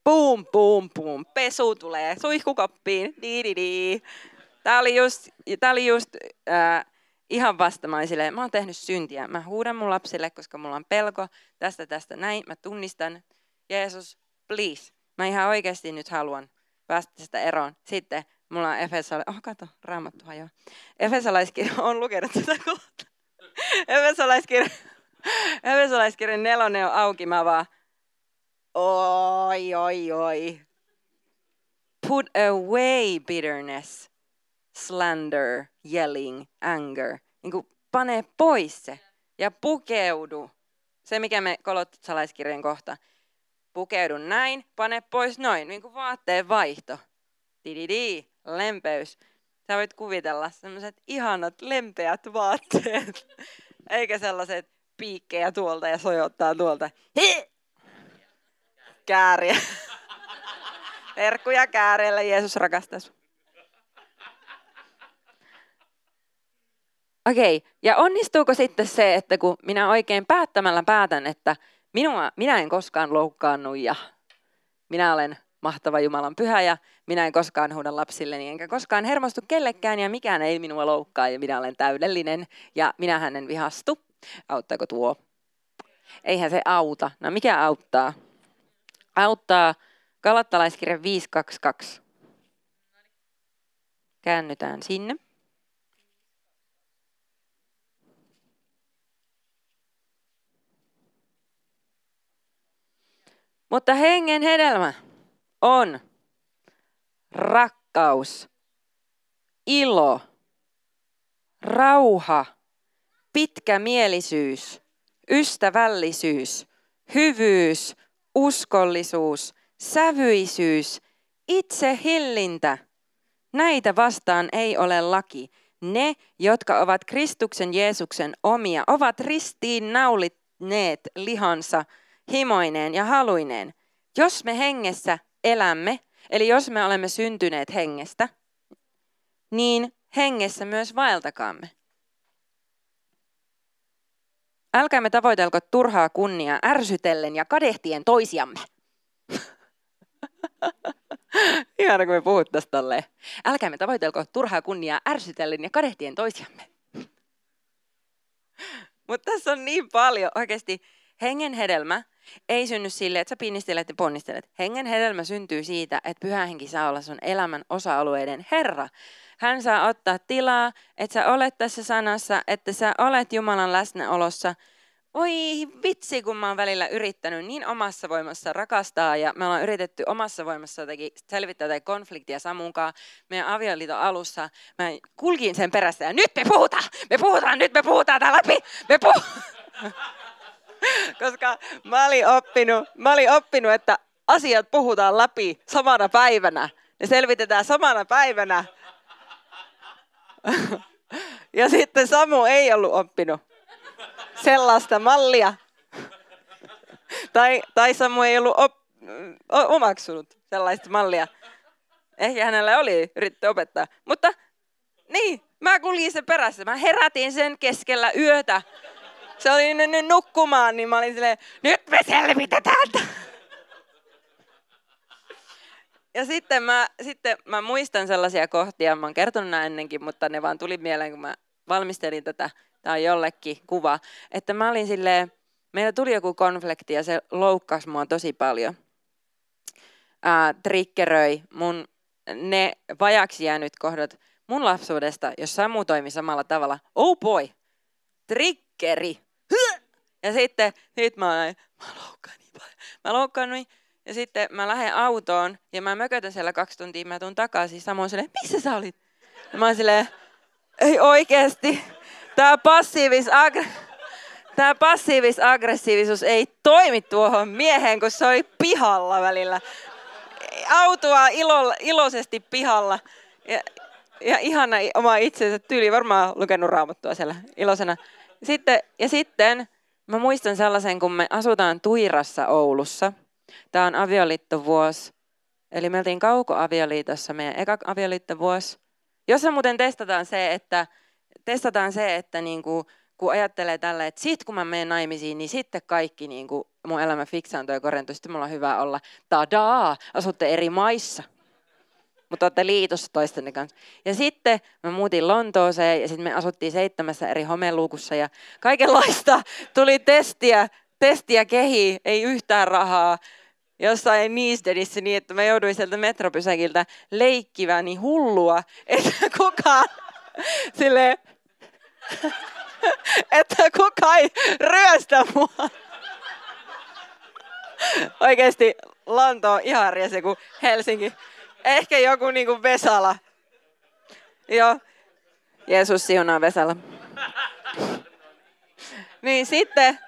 Puum, 0.04 0.46
puum, 0.52 0.90
puum. 0.94 1.26
Pesu 1.34 1.76
tulee 1.76 2.16
suihkukoppiin. 2.22 3.14
Di-di-di. 3.22 4.02
Tämä 4.64 4.80
oli 4.80 4.96
just, 4.96 5.28
tää 5.60 5.72
oli 5.72 5.86
just 5.86 6.10
äh, 6.50 6.86
ihan 7.30 7.58
vastamaisille. 7.58 8.32
Mä 8.32 8.42
oon 8.42 8.52
tehnyt 8.52 8.78
syntiä. 8.78 9.28
Mä 9.28 9.42
huudan 9.42 9.76
mun 9.76 9.90
lapsille, 9.90 10.30
koska 10.30 10.58
mulla 10.58 10.76
on 10.76 10.86
pelko 10.90 11.28
tästä, 11.60 11.88
tästä, 11.88 12.16
näin. 12.16 12.44
Mä 12.48 12.56
tunnistan. 12.56 13.22
Jeesus, 13.72 14.18
please. 14.48 14.94
Mä 15.18 15.26
ihan 15.26 15.48
oikeasti 15.48 15.92
nyt 15.92 16.10
haluan 16.10 16.50
päästä 16.88 17.12
tästä 17.16 17.40
eroon. 17.40 17.76
Sitten 17.84 18.24
mulla 18.50 18.70
on 18.70 18.78
Efesolais... 18.78 19.28
Oh, 19.28 19.42
kato, 19.42 19.68
raamattu 19.84 20.26
hajoaa. 20.26 20.50
Efesolaiskirja 21.00 21.74
on 21.78 22.00
lukenut 22.00 22.32
tätä 22.32 22.64
kohtaa. 22.66 23.08
Efesolaiskirja... 23.88 24.70
Efesolaiskirja 25.64 26.38
nelonen 26.38 26.86
on 26.86 26.94
auki. 26.94 27.26
Mä 27.26 27.46
vaan... 27.46 27.66
Oi, 28.74 29.74
oi, 29.74 30.12
oi. 30.12 30.62
Put 32.08 32.30
away 32.38 33.20
bitterness, 33.20 34.10
slander, 34.78 35.66
yelling, 35.94 36.44
anger. 36.62 37.18
Niin 37.44 37.52
kuin 37.52 37.68
pane 37.92 38.26
pois 38.38 38.86
se 38.86 39.00
ja 39.38 39.52
pukeudu. 39.52 40.52
Se, 41.04 41.20
mikä 41.20 41.42
me 41.42 41.58
kolotsalaiskirjan 41.64 42.62
kohta. 42.62 42.98
Pukeudu 43.74 44.18
näin, 44.18 44.66
pane 44.76 45.02
pois 45.02 45.40
noin. 45.40 45.68
Niin 45.68 45.82
kuin 45.82 45.94
vaatteen 45.94 46.48
vaihto. 46.48 47.00
Tididi, 47.64 48.26
lempeys. 48.46 49.18
Sä 49.68 49.76
voit 49.76 49.94
kuvitella 49.94 50.50
sellaiset 50.50 51.02
ihanat 51.08 51.62
lempeät 51.62 52.34
vaatteet. 52.34 53.28
Eikä 53.90 54.18
sellaiset 54.18 54.70
piikkejä 54.98 55.52
tuolta 55.52 55.88
ja 55.88 55.98
sojottaa 55.98 56.56
tuolta. 56.56 56.90
Hi! 57.20 57.52
Kääriä. 59.06 59.56
Herkkuja 61.18 61.68
kääreellä, 61.68 62.22
Jeesus 62.22 62.56
rakastaa 62.56 63.00
Okei, 67.30 67.58
okay. 67.58 67.72
ja 67.82 67.98
onnistuuko 67.98 68.54
sitten 68.54 68.88
se, 68.88 69.16
että 69.16 69.38
kun 69.38 69.58
minä 69.66 69.90
oikein 69.90 70.26
päättämällä 70.26 70.84
päätän, 70.86 71.28
että 71.28 71.56
minua, 71.94 72.32
minä 72.36 72.58
en 72.58 72.70
koskaan 72.70 73.14
loukkaannu 73.14 73.76
ja 73.76 73.96
minä 74.90 75.14
olen 75.14 75.38
mahtava 75.62 76.00
Jumalan 76.00 76.36
pyhä 76.36 76.62
ja 76.62 76.78
minä 77.06 77.26
en 77.26 77.32
koskaan 77.32 77.74
huuda 77.74 77.96
lapsilleni 77.96 78.50
enkä 78.50 78.68
koskaan 78.68 79.06
hermostu 79.06 79.42
kellekään 79.48 80.00
ja 80.00 80.10
mikään 80.10 80.42
ei 80.42 80.60
minua 80.60 80.86
loukkaa 80.86 81.30
ja 81.30 81.40
minä 81.40 81.60
olen 81.60 81.76
täydellinen 81.76 82.48
ja 82.76 82.94
minä 82.98 83.20
hänen 83.20 83.48
vihastu. 83.48 84.00
Auttaako 84.50 84.88
tuo? 84.88 85.16
Eihän 86.24 86.50
se 86.50 86.62
auta. 86.66 87.12
No 87.20 87.32
mikä 87.32 87.60
auttaa? 87.60 88.14
Auttaa 89.16 89.76
Galattalaiskirja 90.24 91.04
522. 91.04 92.02
Käännytään 94.22 94.84
sinne. 94.84 95.16
Mutta 103.72 103.94
hengen 103.94 104.42
hedelmä 104.42 104.94
on 105.62 106.00
rakkaus, 107.32 108.50
ilo, 109.68 110.22
rauha, 111.62 112.46
pitkämielisyys, 113.34 114.82
ystävällisyys, 115.32 116.68
hyvyys, 117.16 117.96
uskollisuus, 118.36 119.54
sävyisyys, 119.80 121.02
itsehillintä. 121.48 122.78
Näitä 123.54 123.96
vastaan 123.96 124.50
ei 124.52 124.78
ole 124.78 125.02
laki. 125.02 125.52
Ne, 125.82 126.14
jotka 126.40 126.80
ovat 126.80 127.06
Kristuksen 127.06 127.74
Jeesuksen 127.74 128.34
omia, 128.44 128.84
ovat 128.88 129.20
ristiin 129.20 129.94
naulitneet 129.94 131.00
lihansa 131.16 131.86
himoineen 132.32 132.94
ja 132.94 133.06
haluineen. 133.06 133.74
Jos 134.18 134.44
me 134.44 134.58
hengessä 134.58 135.20
elämme, 135.44 136.00
eli 136.30 136.48
jos 136.48 136.70
me 136.70 136.86
olemme 136.86 137.08
syntyneet 137.08 137.74
hengestä, 137.74 138.30
niin 139.52 139.94
hengessä 140.16 140.66
myös 140.66 140.96
vaeltakaamme. 140.96 141.72
Älkäämme 144.74 145.10
tavoitelko 145.10 145.60
turhaa 145.72 146.10
kunniaa 146.10 146.60
ärsytellen 146.66 147.36
ja 147.36 147.46
kadehtien 147.46 148.04
toisiamme. 148.04 148.60
Ihana, 151.80 152.06
kun 152.06 152.16
me 152.16 152.22
puhuttaisiin 152.22 152.72
tolleen. 152.72 153.04
Älkäämme 153.46 153.78
tavoitelko 153.78 154.26
turhaa 154.34 154.62
kunniaa 154.62 155.02
ärsytellen 155.10 155.64
ja 155.64 155.70
kadehtien 155.70 156.16
toisiamme. 156.16 156.68
Mutta 159.08 159.32
tässä 159.32 159.52
on 159.52 159.66
niin 159.66 159.90
paljon 159.92 160.32
oikeasti 160.36 160.82
hengen 161.22 161.54
hedelmä 161.54 162.04
ei 162.50 162.68
synny 162.68 162.90
sille, 162.90 163.20
että 163.20 163.30
sä 163.30 163.36
pinnistelet 163.38 163.90
ja 163.90 163.96
ponnistelet. 163.98 164.50
Hengen 164.60 164.86
hedelmä 164.86 165.24
syntyy 165.24 165.64
siitä, 165.64 166.02
että 166.04 166.28
pyhä 166.28 166.46
henki 166.46 166.68
saa 166.68 166.90
olla 166.90 167.02
sun 167.02 167.18
elämän 167.22 167.62
osa-alueiden 167.70 168.46
Herra. 168.52 168.88
Hän 169.40 169.62
saa 169.62 169.88
ottaa 169.88 170.20
tilaa, 170.20 170.72
että 170.98 171.14
sä 171.14 171.32
olet 171.32 171.58
tässä 171.58 171.84
sanassa, 171.84 172.42
että 172.48 172.74
sä 172.74 172.94
olet 172.98 173.34
Jumalan 173.34 173.72
läsnäolossa. 173.72 174.56
Oi 175.14 175.32
vitsi, 175.84 176.22
kun 176.22 176.38
mä 176.38 176.48
oon 176.48 176.58
välillä 176.58 176.88
yrittänyt 176.88 177.46
niin 177.46 177.68
omassa 177.68 178.10
voimassa 178.10 178.54
rakastaa 178.54 179.18
ja 179.18 179.34
me 179.36 179.46
ollaan 179.46 179.64
yritetty 179.64 180.04
omassa 180.08 180.46
voimassa 180.46 180.82
jotenkin 180.82 181.12
selvittää 181.30 181.68
tätä 181.68 181.82
konfliktia 181.82 182.40
Samunkaan 182.40 182.94
meidän 183.30 183.48
avioliiton 183.48 183.98
alussa. 183.98 184.50
Mä 184.78 184.90
kulkin 185.16 185.56
sen 185.56 185.72
perässä 185.72 186.06
ja 186.06 186.14
nyt 186.14 186.32
me 186.36 186.44
puhutaan, 186.48 186.84
me 187.10 187.18
puhutaan, 187.18 187.60
nyt 187.60 187.74
me 187.74 187.84
puhutaan 187.84 188.20
tää 188.20 188.34
läpi, 188.34 188.58
me 188.90 188.98
puhutaan. 189.00 189.44
Koska 191.20 191.58
mä 191.84 192.06
olin, 192.06 192.28
oppinut, 192.28 192.90
mä 192.96 193.14
olin 193.14 193.32
oppinut, 193.32 193.72
että 193.72 193.98
asiat 194.28 194.72
puhutaan 194.72 195.18
läpi 195.18 195.60
samana 195.68 196.10
päivänä. 196.10 196.70
Ne 197.00 197.08
selvitetään 197.08 197.66
samana 197.66 198.06
päivänä. 198.06 198.66
Ja 201.54 201.70
sitten 201.70 202.08
Samu 202.08 202.44
ei 202.46 202.74
ollut 202.74 202.94
oppinut 202.94 203.42
sellaista 204.44 205.00
mallia. 205.00 205.54
Tai, 207.34 207.62
tai 207.76 207.94
Samu 207.94 208.22
ei 208.22 208.38
ollut 208.38 208.54
op, 208.58 208.74
omaksunut 209.50 210.38
sellaista 210.50 210.90
mallia. 210.90 211.28
Ehkä 212.18 212.46
hänellä 212.46 212.80
oli 212.80 213.12
yritetty 213.16 213.48
opettaa. 213.48 213.86
Mutta 214.06 214.34
niin, 215.10 215.42
mä 215.60 215.80
kuljin 215.80 216.12
sen 216.12 216.26
perässä. 216.26 216.66
Mä 216.66 216.76
herätin 216.76 217.34
sen 217.34 217.58
keskellä 217.60 218.12
yötä. 218.18 218.62
Se 219.44 219.52
oli 219.52 219.74
nyt 219.74 220.08
nukkumaan, 220.08 220.76
niin 220.76 220.90
mä 220.90 220.98
olin 220.98 221.14
silleen, 221.14 221.38
nyt 221.64 221.90
me 221.90 221.98
selvitetään. 222.08 222.88
Ja 226.14 226.26
sitten 226.26 226.64
mä, 226.64 226.88
sitten 227.02 227.38
mä 227.46 227.62
muistan 227.62 228.08
sellaisia 228.08 228.48
kohtia, 228.48 228.96
mä 228.96 229.06
oon 229.06 229.14
kertonut 229.14 229.50
nämä 229.50 229.66
ennenkin, 229.66 230.04
mutta 230.04 230.30
ne 230.30 230.42
vaan 230.42 230.58
tuli 230.58 230.78
mieleen, 230.78 231.12
kun 231.12 231.20
mä 231.20 231.34
valmistelin 231.70 232.24
tätä, 232.24 232.50
on 232.86 233.04
jollekin 233.04 233.58
kuva, 233.68 234.00
että 234.32 234.54
mä 234.54 234.70
olin 234.70 234.88
silleen, 234.88 235.32
meillä 235.74 235.92
tuli 235.92 236.14
joku 236.14 236.34
konflikti 236.34 236.94
ja 236.94 237.04
se 237.04 237.22
loukkasi 237.32 237.90
mua 237.90 238.06
tosi 238.06 238.34
paljon. 238.34 238.74
Ää, 240.24 240.54
triggeröi 240.64 241.42
mun 241.54 241.88
ne 242.36 242.72
vajaksi 243.00 243.44
jäänyt 243.44 243.74
kohdat 243.80 244.20
mun 244.48 244.66
lapsuudesta, 244.66 245.34
jos 245.38 245.56
Samu 245.56 245.86
toimi 245.86 246.12
samalla 246.12 246.44
tavalla. 246.44 246.80
Oh 246.96 247.18
boy, 247.20 247.48
triggeri. 248.28 249.31
Ja 250.24 250.34
sitten 250.34 250.74
sit 250.98 251.18
mä 251.18 251.34
olen, 251.34 251.56
mä 251.80 251.88
loukkaan 252.06 252.38
niin 252.40 252.52
paljon. 252.54 252.76
Mä 253.04 253.14
loukkaannuin 253.14 253.66
ja 254.06 254.14
sitten 254.14 254.48
mä 254.52 254.68
lähden 254.68 254.96
autoon 254.96 255.58
ja 255.74 255.82
mä 255.82 255.96
mökötän 255.96 256.32
siellä 256.32 256.54
kaksi 256.54 256.78
tuntia, 256.78 257.06
mä 257.06 257.20
tuun 257.20 257.36
takaisin. 257.36 257.82
Samoin 257.82 258.10
silleen, 258.10 258.32
missä 258.42 258.60
sä 258.60 258.76
olit? 258.76 258.96
Ja 259.54 259.60
mä 259.60 259.66
oon 259.66 259.76
silleen, 259.76 260.08
ei 260.80 261.00
oikeesti. 261.00 261.84
Tää 262.36 262.58
passiivis 262.58 263.26
Tämä 264.56 264.76
passiivis-aggressiivisuus 264.76 266.24
ei 266.24 266.48
toimi 266.64 267.02
tuohon 267.02 267.48
mieheen, 267.48 268.00
kun 268.00 268.12
se 268.12 268.28
oli 268.28 268.44
pihalla 268.58 269.22
välillä. 269.22 269.62
Autoa 270.70 271.28
ilo, 271.28 271.74
iloisesti 271.80 272.40
pihalla. 272.40 273.00
Ja, 273.48 273.60
ja 274.22 274.38
ihana 274.40 274.78
oma 274.94 275.18
itsensä 275.18 275.60
tyyli, 275.60 275.92
varmaan 275.92 276.34
lukenut 276.36 276.70
raamattua 276.70 277.16
siellä 277.16 277.36
iloisena. 277.58 277.96
Sitten, 278.44 278.80
ja 279.00 279.10
sitten 279.10 279.68
mä 280.08 280.20
muistan 280.20 280.58
sellaisen, 280.58 281.00
kun 281.00 281.12
me 281.12 281.28
asutaan 281.30 281.82
Tuirassa 281.82 282.48
Oulussa. 282.48 283.14
Tämä 283.72 283.86
on 283.86 283.96
avioliittovuosi. 283.96 285.14
Eli 285.72 285.90
me 285.90 285.98
oltiin 285.98 286.20
kaukoavioliitossa 286.20 287.34
meidän 287.34 287.60
eka 287.60 287.78
avioliittovuosi. 287.86 288.80
Jossa 289.28 289.52
muuten 289.52 289.78
testataan 289.78 290.26
se, 290.26 290.54
että, 290.54 290.88
testataan 291.46 291.94
se, 291.94 292.16
että 292.16 292.42
niinku, 292.42 292.86
kun 293.18 293.32
ajattelee 293.32 293.78
tällä, 293.78 294.08
että 294.08 294.22
sit 294.22 294.44
kun 294.44 294.56
mä 294.56 294.66
menen 294.66 294.90
naimisiin, 294.90 295.38
niin 295.38 295.50
sitten 295.50 295.82
kaikki 295.86 296.28
niinku, 296.28 296.70
mun 296.88 297.02
elämä 297.02 297.26
fiksaantuu 297.26 297.74
ja 297.74 297.82
korjantuu. 297.82 298.16
Sitten 298.16 298.32
mulla 298.32 298.46
on 298.46 298.52
hyvä 298.52 298.82
olla, 298.82 299.00
tadaa, 299.30 299.98
asutte 300.14 300.50
eri 300.50 300.70
maissa 300.70 301.24
mutta 302.32 302.46
olette 302.46 302.66
liitossa 302.66 303.08
toistenne 303.14 303.52
kanssa. 303.52 303.78
Ja 304.06 304.14
sitten 304.14 304.60
mä 304.84 304.92
muutin 304.92 305.28
Lontooseen 305.28 306.02
ja 306.02 306.08
sitten 306.08 306.24
me 306.24 306.34
asuttiin 306.34 306.72
seitsemässä 306.72 307.28
eri 307.28 307.44
homeluukussa 307.44 308.16
ja 308.16 308.30
kaikenlaista 308.60 309.42
tuli 309.74 310.00
testiä, 310.00 310.68
testiä 311.00 311.46
kehi, 311.46 311.98
ei 312.06 312.24
yhtään 312.24 312.68
rahaa 312.68 313.18
jossain 313.80 314.36
Niisdenissä 314.36 315.02
niin, 315.02 315.18
että 315.18 315.34
mä 315.34 315.44
jouduin 315.44 315.76
sieltä 315.76 315.98
metropysäkiltä 315.98 316.86
leikkivää 317.12 317.82
niin 317.82 318.02
hullua, 318.02 318.64
että 318.88 319.12
kukaan 319.38 319.86
sille 320.80 321.18
että 323.40 323.72
kukaan 323.78 324.20
ei 324.20 324.30
ryöstä 324.60 325.26
mua. 325.34 325.70
Oikeasti 328.20 328.76
Lonto 329.06 329.52
on 329.52 329.62
ihan 329.64 329.94
eri 329.94 330.22
kuin 330.22 330.38
Helsinki. 330.62 331.14
Ehkä 331.66 331.98
joku 331.98 332.32
niinku 332.32 332.64
Vesala. 332.64 333.16
Joo. 334.48 334.78
Jeesus 335.68 336.08
siunaa 336.08 336.42
Vesala. 336.42 336.76
niin 339.22 339.46
sitten, 339.46 340.00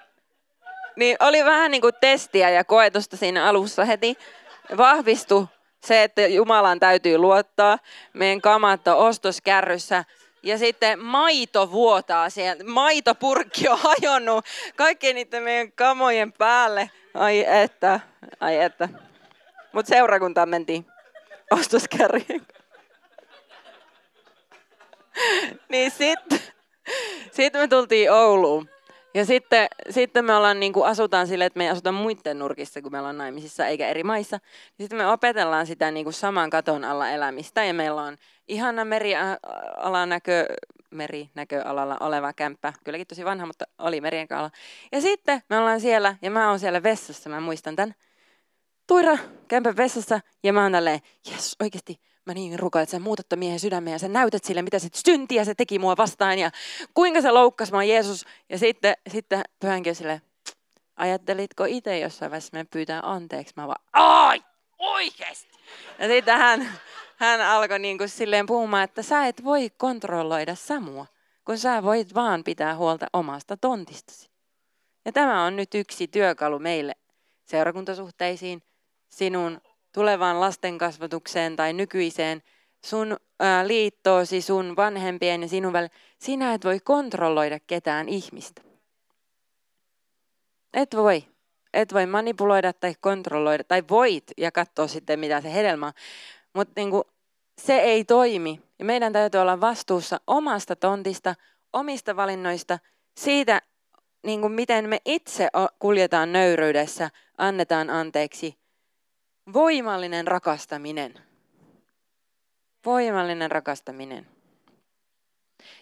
niin 0.96 1.16
oli 1.20 1.44
vähän 1.44 1.70
niin 1.70 1.80
kuin 1.80 1.94
testiä 2.00 2.50
ja 2.50 2.64
koetusta 2.64 3.16
siinä 3.16 3.44
alussa 3.44 3.84
heti. 3.84 4.18
Vahvistu 4.76 5.48
se, 5.84 6.02
että 6.02 6.26
Jumalan 6.26 6.80
täytyy 6.80 7.18
luottaa. 7.18 7.78
Meidän 8.12 8.40
kamat 8.40 8.88
on 8.88 8.96
ostoskärryssä. 8.96 10.04
Ja 10.42 10.58
sitten 10.58 10.98
maito 11.00 11.70
vuotaa 11.70 12.30
siellä. 12.30 12.64
Maitopurkki 12.64 13.68
on 13.68 13.78
hajonnut 13.78 14.44
kaikkien 14.76 15.14
niiden 15.14 15.42
meidän 15.42 15.72
kamojen 15.72 16.32
päälle. 16.32 16.90
Ai 17.14 17.44
että, 17.48 18.00
ai 18.40 18.60
että. 18.60 18.88
Mutta 19.72 19.88
seurakuntaan 19.88 20.48
mentiin 20.48 20.86
ostoskärrien. 21.50 22.46
niin 25.68 25.90
sitten 25.90 26.40
sit 27.32 27.52
me 27.52 27.68
tultiin 27.68 28.12
Ouluun. 28.12 28.68
Ja 29.14 29.24
sitten, 29.24 29.68
sitten 29.90 30.24
me 30.24 30.34
ollaan, 30.34 30.60
niin 30.60 30.72
kuin 30.72 30.86
asutaan 30.86 31.26
silleen, 31.26 31.46
että 31.46 31.58
me 31.58 31.70
asutaan 31.70 31.94
muiden 31.94 32.38
nurkissa, 32.38 32.82
kun 32.82 32.92
me 32.92 32.98
ollaan 32.98 33.18
naimisissa, 33.18 33.66
eikä 33.66 33.88
eri 33.88 34.04
maissa. 34.04 34.40
Sitten 34.80 34.98
me 34.98 35.06
opetellaan 35.06 35.66
sitä 35.66 35.90
niin 35.90 36.04
kuin 36.04 36.14
saman 36.14 36.50
katon 36.50 36.84
alla 36.84 37.10
elämistä. 37.10 37.64
Ja 37.64 37.74
meillä 37.74 38.02
on 38.02 38.16
ihana 38.48 38.84
merialanäkö, 38.84 40.46
merinäköalalla 40.90 41.96
oleva 42.00 42.32
kämppä. 42.32 42.72
Kylläkin 42.84 43.06
tosi 43.06 43.24
vanha, 43.24 43.46
mutta 43.46 43.64
oli 43.78 44.00
merien 44.00 44.28
Ja 44.92 45.00
sitten 45.00 45.42
me 45.50 45.58
ollaan 45.58 45.80
siellä, 45.80 46.16
ja 46.22 46.30
mä 46.30 46.48
oon 46.48 46.58
siellä 46.58 46.82
vessassa, 46.82 47.30
mä 47.30 47.40
muistan 47.40 47.76
tämän. 47.76 47.94
Tuira 48.86 49.18
kämpän 49.48 49.76
vessassa 49.76 50.20
ja 50.42 50.52
mä 50.52 50.62
oon 50.62 50.72
tälleen, 50.72 51.00
jes 51.30 51.56
oikeesti, 51.60 52.00
mä 52.26 52.34
niin 52.34 52.58
rukoilen, 52.58 52.82
että 52.82 52.90
sä 52.90 52.98
muutat 52.98 53.28
ton 53.28 53.38
miehen 53.38 53.60
sydämen 53.60 53.92
ja 53.92 53.98
sä 53.98 54.08
näytät 54.08 54.44
sille, 54.44 54.62
mitä 54.62 54.78
se 54.78 54.88
syntiä 54.94 55.44
se 55.44 55.54
teki 55.54 55.78
mua 55.78 55.96
vastaan 55.96 56.38
ja 56.38 56.50
kuinka 56.94 57.20
se 57.20 57.30
loukkas 57.30 57.72
mä 57.72 57.84
Jeesus. 57.84 58.24
Ja 58.48 58.58
sitten, 58.58 58.94
sitten 59.10 59.42
pyhänkin 59.60 59.94
sille, 59.94 60.22
ajattelitko 60.96 61.64
itse 61.64 61.98
jossain 61.98 62.30
vaiheessa, 62.30 62.50
me 62.52 62.64
pyytää 62.64 63.00
anteeksi? 63.02 63.54
Mä 63.56 63.66
vaan, 63.66 63.84
ai, 63.92 64.44
oikeesti. 64.78 65.58
Ja 65.98 66.08
sitten 66.08 66.38
hän, 66.38 66.72
hän 67.16 67.40
alkoi 67.40 67.78
niin 67.78 67.98
kuin 67.98 68.08
silleen 68.08 68.46
puhumaan, 68.46 68.84
että 68.84 69.02
sä 69.02 69.26
et 69.26 69.44
voi 69.44 69.70
kontrolloida 69.70 70.54
Samua, 70.54 71.06
kun 71.44 71.58
sä 71.58 71.82
voit 71.82 72.14
vaan 72.14 72.44
pitää 72.44 72.76
huolta 72.76 73.06
omasta 73.12 73.56
tontistasi. 73.56 74.30
Ja 75.04 75.12
tämä 75.12 75.44
on 75.44 75.56
nyt 75.56 75.74
yksi 75.74 76.08
työkalu 76.08 76.58
meille 76.58 76.92
seurakuntasuhteisiin, 77.44 78.62
sinun 79.08 79.60
tulevaan 79.92 80.40
lasten 80.40 80.78
kasvatukseen 80.78 81.56
tai 81.56 81.72
nykyiseen, 81.72 82.42
sun 82.84 83.16
liittoosi, 83.66 84.40
sun 84.40 84.76
vanhempien 84.76 85.42
ja 85.42 85.48
sinun 85.48 85.72
välillä, 85.72 85.94
sinä 86.18 86.54
et 86.54 86.64
voi 86.64 86.80
kontrolloida 86.80 87.60
ketään 87.60 88.08
ihmistä. 88.08 88.62
Et 90.74 90.96
voi. 90.96 91.24
Et 91.72 91.94
voi 91.94 92.06
manipuloida 92.06 92.72
tai 92.72 92.94
kontrolloida, 93.00 93.64
tai 93.64 93.82
voit 93.90 94.24
ja 94.36 94.52
katsoa 94.52 94.86
sitten 94.86 95.20
mitä 95.20 95.40
se 95.40 95.54
hedelmä 95.54 95.86
on. 95.86 95.92
Mutta 96.54 96.72
niinku, 96.76 97.04
se 97.60 97.78
ei 97.78 98.04
toimi. 98.04 98.60
Ja 98.78 98.84
meidän 98.84 99.12
täytyy 99.12 99.40
olla 99.40 99.60
vastuussa 99.60 100.20
omasta 100.26 100.76
tontista, 100.76 101.34
omista 101.72 102.16
valinnoista, 102.16 102.78
siitä, 103.16 103.62
niin 104.26 104.40
kuin 104.40 104.52
miten 104.52 104.88
me 104.88 104.98
itse 105.04 105.48
kuljetaan 105.78 106.32
nöyryydessä, 106.32 107.10
annetaan 107.38 107.90
anteeksi 107.90 108.63
Voimallinen 109.52 110.26
rakastaminen. 110.26 111.14
Voimallinen 112.86 113.50
rakastaminen. 113.50 114.26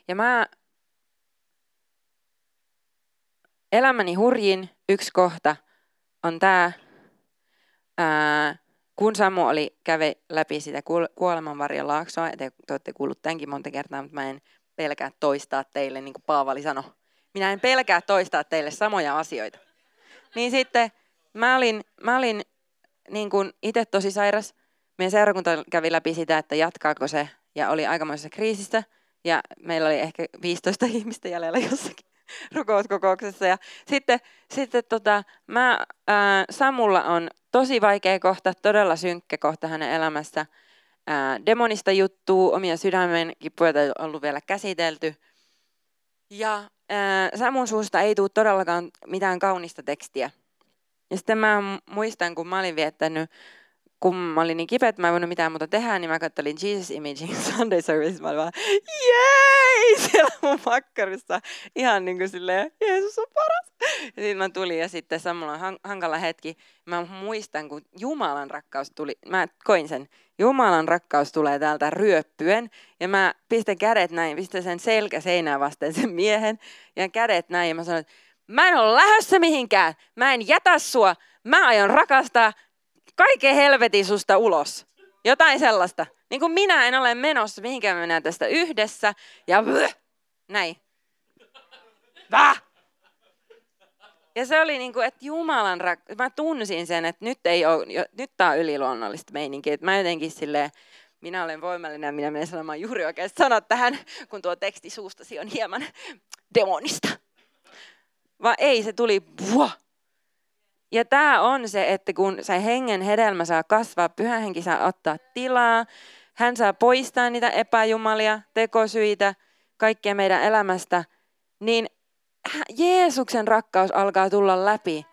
Ja 0.09 0.15
mä 0.15 0.47
elämäni 3.73 4.15
hurjin 4.15 4.71
yksi 4.89 5.11
kohta 5.13 5.57
on 6.23 6.39
tämä, 6.39 6.73
kun 8.97 9.17
Samu 9.17 9.47
oli, 9.49 9.77
käve 9.85 10.17
läpi 10.29 10.61
sitä 10.61 10.83
kuolemanvarjon 11.15 11.89
laaksoa, 11.89 12.31
te, 12.31 12.51
te 12.67 12.73
olette 12.73 12.93
kuullut 12.93 13.23
tämänkin 13.23 13.51
monta 13.51 13.71
kertaa, 13.71 14.03
mutta 14.03 14.15
mä 14.15 14.31
en 14.31 14.41
pelkää 14.77 15.11
toistaa 15.21 15.65
teille, 15.65 16.01
niin 16.01 16.15
kuin 16.15 16.25
Paavali 16.27 16.63
sanoi. 16.63 16.85
Minä 17.35 17.53
en 17.53 17.61
pelkää 17.61 18.01
toistaa 18.01 18.45
teille 18.45 18.71
samoja 18.71 19.19
asioita. 19.19 19.59
Niin 20.35 20.51
sitten 20.51 20.93
mä 21.35 21.57
olin, 21.57 21.85
mä 22.03 22.17
olin 22.17 22.43
niin 23.13 23.31
kuin 23.31 23.53
itse 23.63 23.85
tosi 23.85 24.11
sairas. 24.11 24.55
Meidän 24.99 25.11
seurakunta 25.11 25.51
kävi 25.71 25.93
läpi 25.93 26.15
sitä, 26.15 26.39
että 26.39 26.55
jatkaako 26.55 27.09
se, 27.09 27.29
ja 27.55 27.71
oli 27.71 27.87
aikamoisessa 27.87 28.31
kriisissä. 28.31 28.83
Ja 29.25 29.41
meillä 29.61 29.89
oli 29.89 29.99
ehkä 29.99 30.25
15 30.43 30.87
ihmistä 30.99 31.29
jäljellä 31.29 31.59
jossakin 31.59 32.07
rukouskokouksessa. 32.57 33.47
Ja 33.47 33.59
sitten, 33.87 34.19
sitten 34.51 34.83
tota, 34.89 35.23
mä, 35.47 35.85
ää, 36.09 36.45
Samulla 36.51 37.03
on 37.05 37.29
tosi 37.53 37.81
vaikea 37.81 38.21
kohta, 38.21 38.55
todella 38.55 38.97
synkkä 38.97 39.39
kohta 39.39 39.69
hänen 39.69 39.91
elämässä. 39.91 40.47
Ää, 41.07 41.47
demonista 41.47 41.93
juttuu, 41.93 42.53
omia 42.53 42.77
sydämen 42.77 43.33
kipuja 43.39 43.71
ei 43.71 43.91
ollut 43.99 44.23
vielä 44.23 44.41
käsitelty. 44.41 45.15
Ja 46.31 46.71
ää, 46.89 47.31
Samun 47.35 47.69
suusta 47.69 48.01
ei 48.01 48.15
tule 48.15 48.29
todellakaan 48.29 48.91
mitään 49.07 49.39
kaunista 49.39 49.83
tekstiä. 49.83 50.31
Ja 51.13 51.19
sitten 51.19 51.39
mä 51.39 51.63
muistan, 51.91 52.35
kun 52.35 52.49
mä 52.49 52.59
olin 52.59 52.77
viettänyt 52.77 53.31
kun 54.01 54.17
mä 54.17 54.41
olin 54.41 54.57
niin 54.57 54.67
kipeä, 54.67 54.89
että 54.89 55.03
mä 55.03 55.09
en 55.09 55.13
voinut 55.13 55.29
mitään 55.29 55.53
muuta 55.53 55.69
tehdä, 55.69 55.99
niin 55.99 56.11
mä 56.11 56.19
kattelin 56.19 56.57
Jesus 56.63 56.91
Imaging 56.91 57.35
Sunday 57.57 57.83
Service. 57.83 58.23
Mä 58.23 58.29
olin 58.29 58.39
vaan, 58.39 58.53
jee! 59.09 59.99
Siellä 60.11 60.31
mun 60.43 60.59
makkarissa 60.67 61.41
ihan 61.77 62.05
niin 62.05 62.19
kuin 62.19 62.29
silleen, 62.29 62.73
Jeesus 62.81 63.19
on 63.19 63.27
paras. 63.35 63.73
Ja 64.17 64.23
sitten 64.23 64.37
mä 64.37 64.49
tulin 64.49 64.79
ja 64.79 64.89
sitten 64.89 65.21
samalla 65.21 65.67
on 65.67 65.79
hankala 65.85 66.19
hetki. 66.19 66.57
Mä 66.87 67.05
muistan, 67.05 67.69
kun 67.69 67.83
Jumalan 67.99 68.51
rakkaus 68.51 68.91
tuli, 68.91 69.19
mä 69.27 69.47
koin 69.65 69.89
sen, 69.89 70.09
Jumalan 70.39 70.89
rakkaus 70.89 71.33
tulee 71.33 71.59
täältä 71.59 71.91
ryöppyen. 71.91 72.71
Ja 73.01 73.09
mä 73.09 73.35
pistän 73.49 73.79
kädet 73.79 74.11
näin, 74.11 74.37
pistän 74.37 74.63
sen 74.63 74.81
selkä 74.81 75.21
seinään 75.21 75.61
vasten 75.61 75.95
sen 75.95 76.11
miehen. 76.11 76.59
Ja 76.97 77.09
kädet 77.09 77.49
näin 77.49 77.69
ja 77.69 77.75
mä 77.75 77.85
sanoin, 77.85 78.07
mä 78.53 78.69
en 78.69 78.77
ole 78.77 78.95
lähdössä 78.95 79.39
mihinkään. 79.39 79.95
Mä 80.17 80.35
en 80.35 80.49
jätä 80.49 80.79
sua. 80.79 81.17
Mä 81.45 81.67
aion 81.67 81.91
rakastaa 81.91 82.53
kaiken 83.17 83.55
helvetin 83.55 84.05
susta 84.05 84.39
ulos. 84.39 84.87
Jotain 85.25 85.59
sellaista. 85.59 86.07
Niin 86.31 86.41
kuin 86.41 86.53
minä 86.53 86.87
en 86.87 86.95
ole 86.95 87.15
menossa, 87.15 87.63
mihinkään 87.63 87.97
mennään 87.97 88.23
tästä 88.23 88.47
yhdessä. 88.47 89.13
Ja 89.47 89.63
bleh, 89.63 89.97
näin. 90.49 90.77
Väh! 92.31 92.63
Ja 94.35 94.47
se 94.47 94.61
oli 94.61 94.79
niin 94.79 94.93
kuin, 94.93 95.07
että 95.07 95.25
Jumalan 95.25 95.81
rak- 95.81 96.15
Mä 96.19 96.31
tunsin 96.31 96.87
sen, 96.87 97.05
että 97.05 97.25
nyt 97.25 97.39
ei 97.45 97.67
ole, 97.67 97.87
nyt 98.19 98.31
tää 98.37 98.51
on 98.51 98.59
yliluonnollista 98.59 99.33
meininkiä. 99.33 99.75
Että 99.75 99.87
mä 99.87 99.99
jotenkin 99.99 100.31
silleen, 100.31 100.71
minä 101.21 101.45
olen 101.45 101.61
voimallinen 101.61 102.15
minä 102.15 102.31
menen 102.31 102.47
sanomaan 102.47 102.81
juuri 102.81 103.05
oikein 103.05 103.31
sanat 103.39 103.69
tähän, 103.69 103.99
kun 104.29 104.43
tuo 104.43 104.57
teksti 104.57 104.91
suustasi 104.91 105.39
on 105.39 105.47
hieman 105.47 105.85
demonista. 106.55 107.09
Vaan 108.43 108.57
ei, 108.59 108.83
se 108.83 108.93
tuli 108.93 109.21
buah, 109.21 109.79
ja 110.93 111.05
tämä 111.05 111.41
on 111.41 111.69
se, 111.69 111.93
että 111.93 112.13
kun 112.13 112.39
se 112.43 112.65
hengen 112.65 113.01
hedelmä 113.01 113.45
saa 113.45 113.63
kasvaa, 113.65 114.09
pyhä 114.09 114.39
henki 114.39 114.63
saa 114.63 114.87
ottaa 114.87 115.17
tilaa, 115.35 115.85
hän 116.35 116.57
saa 116.57 116.73
poistaa 116.73 117.31
niitä 117.31 117.51
epäjumalia, 117.51 118.41
tekosyitä, 118.55 119.35
kaikkea 119.77 120.15
meidän 120.15 120.43
elämästä, 120.43 121.05
niin 121.61 121.87
Jeesuksen 122.79 123.49
rakkaus 123.49 123.91
alkaa 123.91 124.31
tulla 124.31 124.65
läpi. 124.65 125.07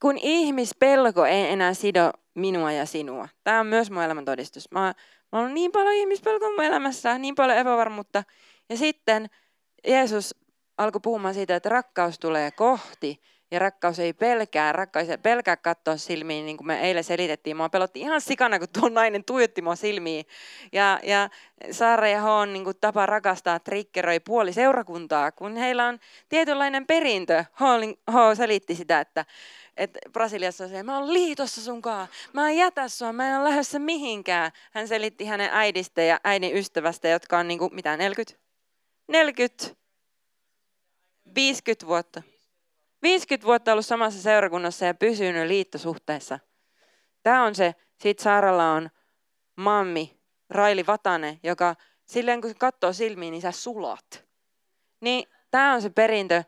Kun 0.00 0.18
ihmispelko 0.18 1.26
ei 1.26 1.48
enää 1.48 1.74
sido 1.74 2.10
minua 2.34 2.72
ja 2.72 2.86
sinua. 2.86 3.28
Tämä 3.44 3.60
on 3.60 3.66
myös 3.66 3.90
mun 3.90 4.02
elämän 4.02 4.24
todistus. 4.24 4.70
Mä, 4.70 4.94
mä 5.32 5.38
olen 5.38 5.54
niin 5.54 5.72
paljon 5.72 5.94
ihmispelkoa 5.94 6.50
mun 6.50 6.64
elämässä, 6.64 7.18
niin 7.18 7.34
paljon 7.34 7.58
epävarmuutta. 7.58 8.24
Ja 8.68 8.76
sitten 8.76 9.30
Jeesus 9.86 10.34
alkoi 10.78 11.00
puhumaan 11.00 11.34
siitä, 11.34 11.56
että 11.56 11.68
rakkaus 11.68 12.18
tulee 12.18 12.50
kohti. 12.50 13.20
Ja 13.50 13.58
rakkaus 13.58 13.98
ei 13.98 14.12
pelkää, 14.12 14.72
rakkaus 14.72 15.08
ei 15.08 15.18
pelkää 15.18 15.56
katsoa 15.56 15.96
silmiin, 15.96 16.46
niin 16.46 16.56
kuin 16.56 16.66
me 16.66 16.80
eilen 16.80 17.04
selitettiin. 17.04 17.56
Mua 17.56 17.68
pelotti 17.68 18.00
ihan 18.00 18.20
sikana, 18.20 18.58
kun 18.58 18.68
tuo 18.80 18.88
nainen 18.88 19.24
tuijotti 19.24 19.62
mua 19.62 19.76
silmiin. 19.76 20.26
Ja, 20.72 21.00
ja 21.02 21.30
Saara 21.70 22.08
ja 22.08 22.20
Hoon 22.20 22.52
niin 22.52 22.64
kuin 22.64 22.76
tapa 22.80 23.06
rakastaa 23.06 23.58
triggeroi 23.58 24.20
puoli 24.20 24.52
seurakuntaa, 24.52 25.32
kun 25.32 25.56
heillä 25.56 25.86
on 25.86 25.98
tietynlainen 26.28 26.86
perintö. 26.86 27.44
Ho, 28.12 28.34
selitti 28.34 28.74
sitä, 28.74 29.00
että, 29.00 29.24
että 29.76 29.98
Brasiliassa 30.12 30.68
se, 30.68 30.82
mä 30.82 30.98
oon 30.98 31.12
liitossa 31.12 31.60
sunkaan, 31.60 32.08
mä 32.32 32.50
en 32.50 32.56
jätä 32.56 32.88
sua, 32.88 33.12
mä 33.12 33.28
en 33.28 33.36
ole 33.36 33.48
lähdössä 33.48 33.78
mihinkään. 33.78 34.52
Hän 34.70 34.88
selitti 34.88 35.24
hänen 35.24 35.50
äidistä 35.52 36.02
ja 36.02 36.20
äidin 36.24 36.56
ystävästä, 36.56 37.08
jotka 37.08 37.38
on 37.38 37.48
niin 37.48 37.58
kuin, 37.58 37.74
mitä, 37.74 37.96
40? 37.96 38.42
40, 39.08 39.81
50 41.34 41.86
vuotta 41.86 42.22
50 43.02 43.46
vuotta 43.46 43.72
ollut 43.72 43.86
samassa 43.86 44.22
seurakunnassa 44.22 44.84
ja 44.84 44.94
pysynyt 44.94 45.48
liittosuhteessa. 45.48 46.38
Tämä 47.22 47.44
on 47.44 47.54
se, 47.54 47.74
sit 48.00 48.18
Saaralla 48.18 48.72
on 48.72 48.90
mammi, 49.56 50.20
Raili 50.50 50.86
Vatane, 50.86 51.40
joka 51.42 51.76
silleen 52.04 52.40
kun 52.40 52.54
katsoo 52.58 52.92
silmiin, 52.92 53.32
niin 53.32 53.42
sä 53.42 53.52
sulat. 53.52 54.24
Niin 55.00 55.28
tämä 55.50 55.74
on 55.74 55.82
se 55.82 55.90
perintö. 55.90 56.44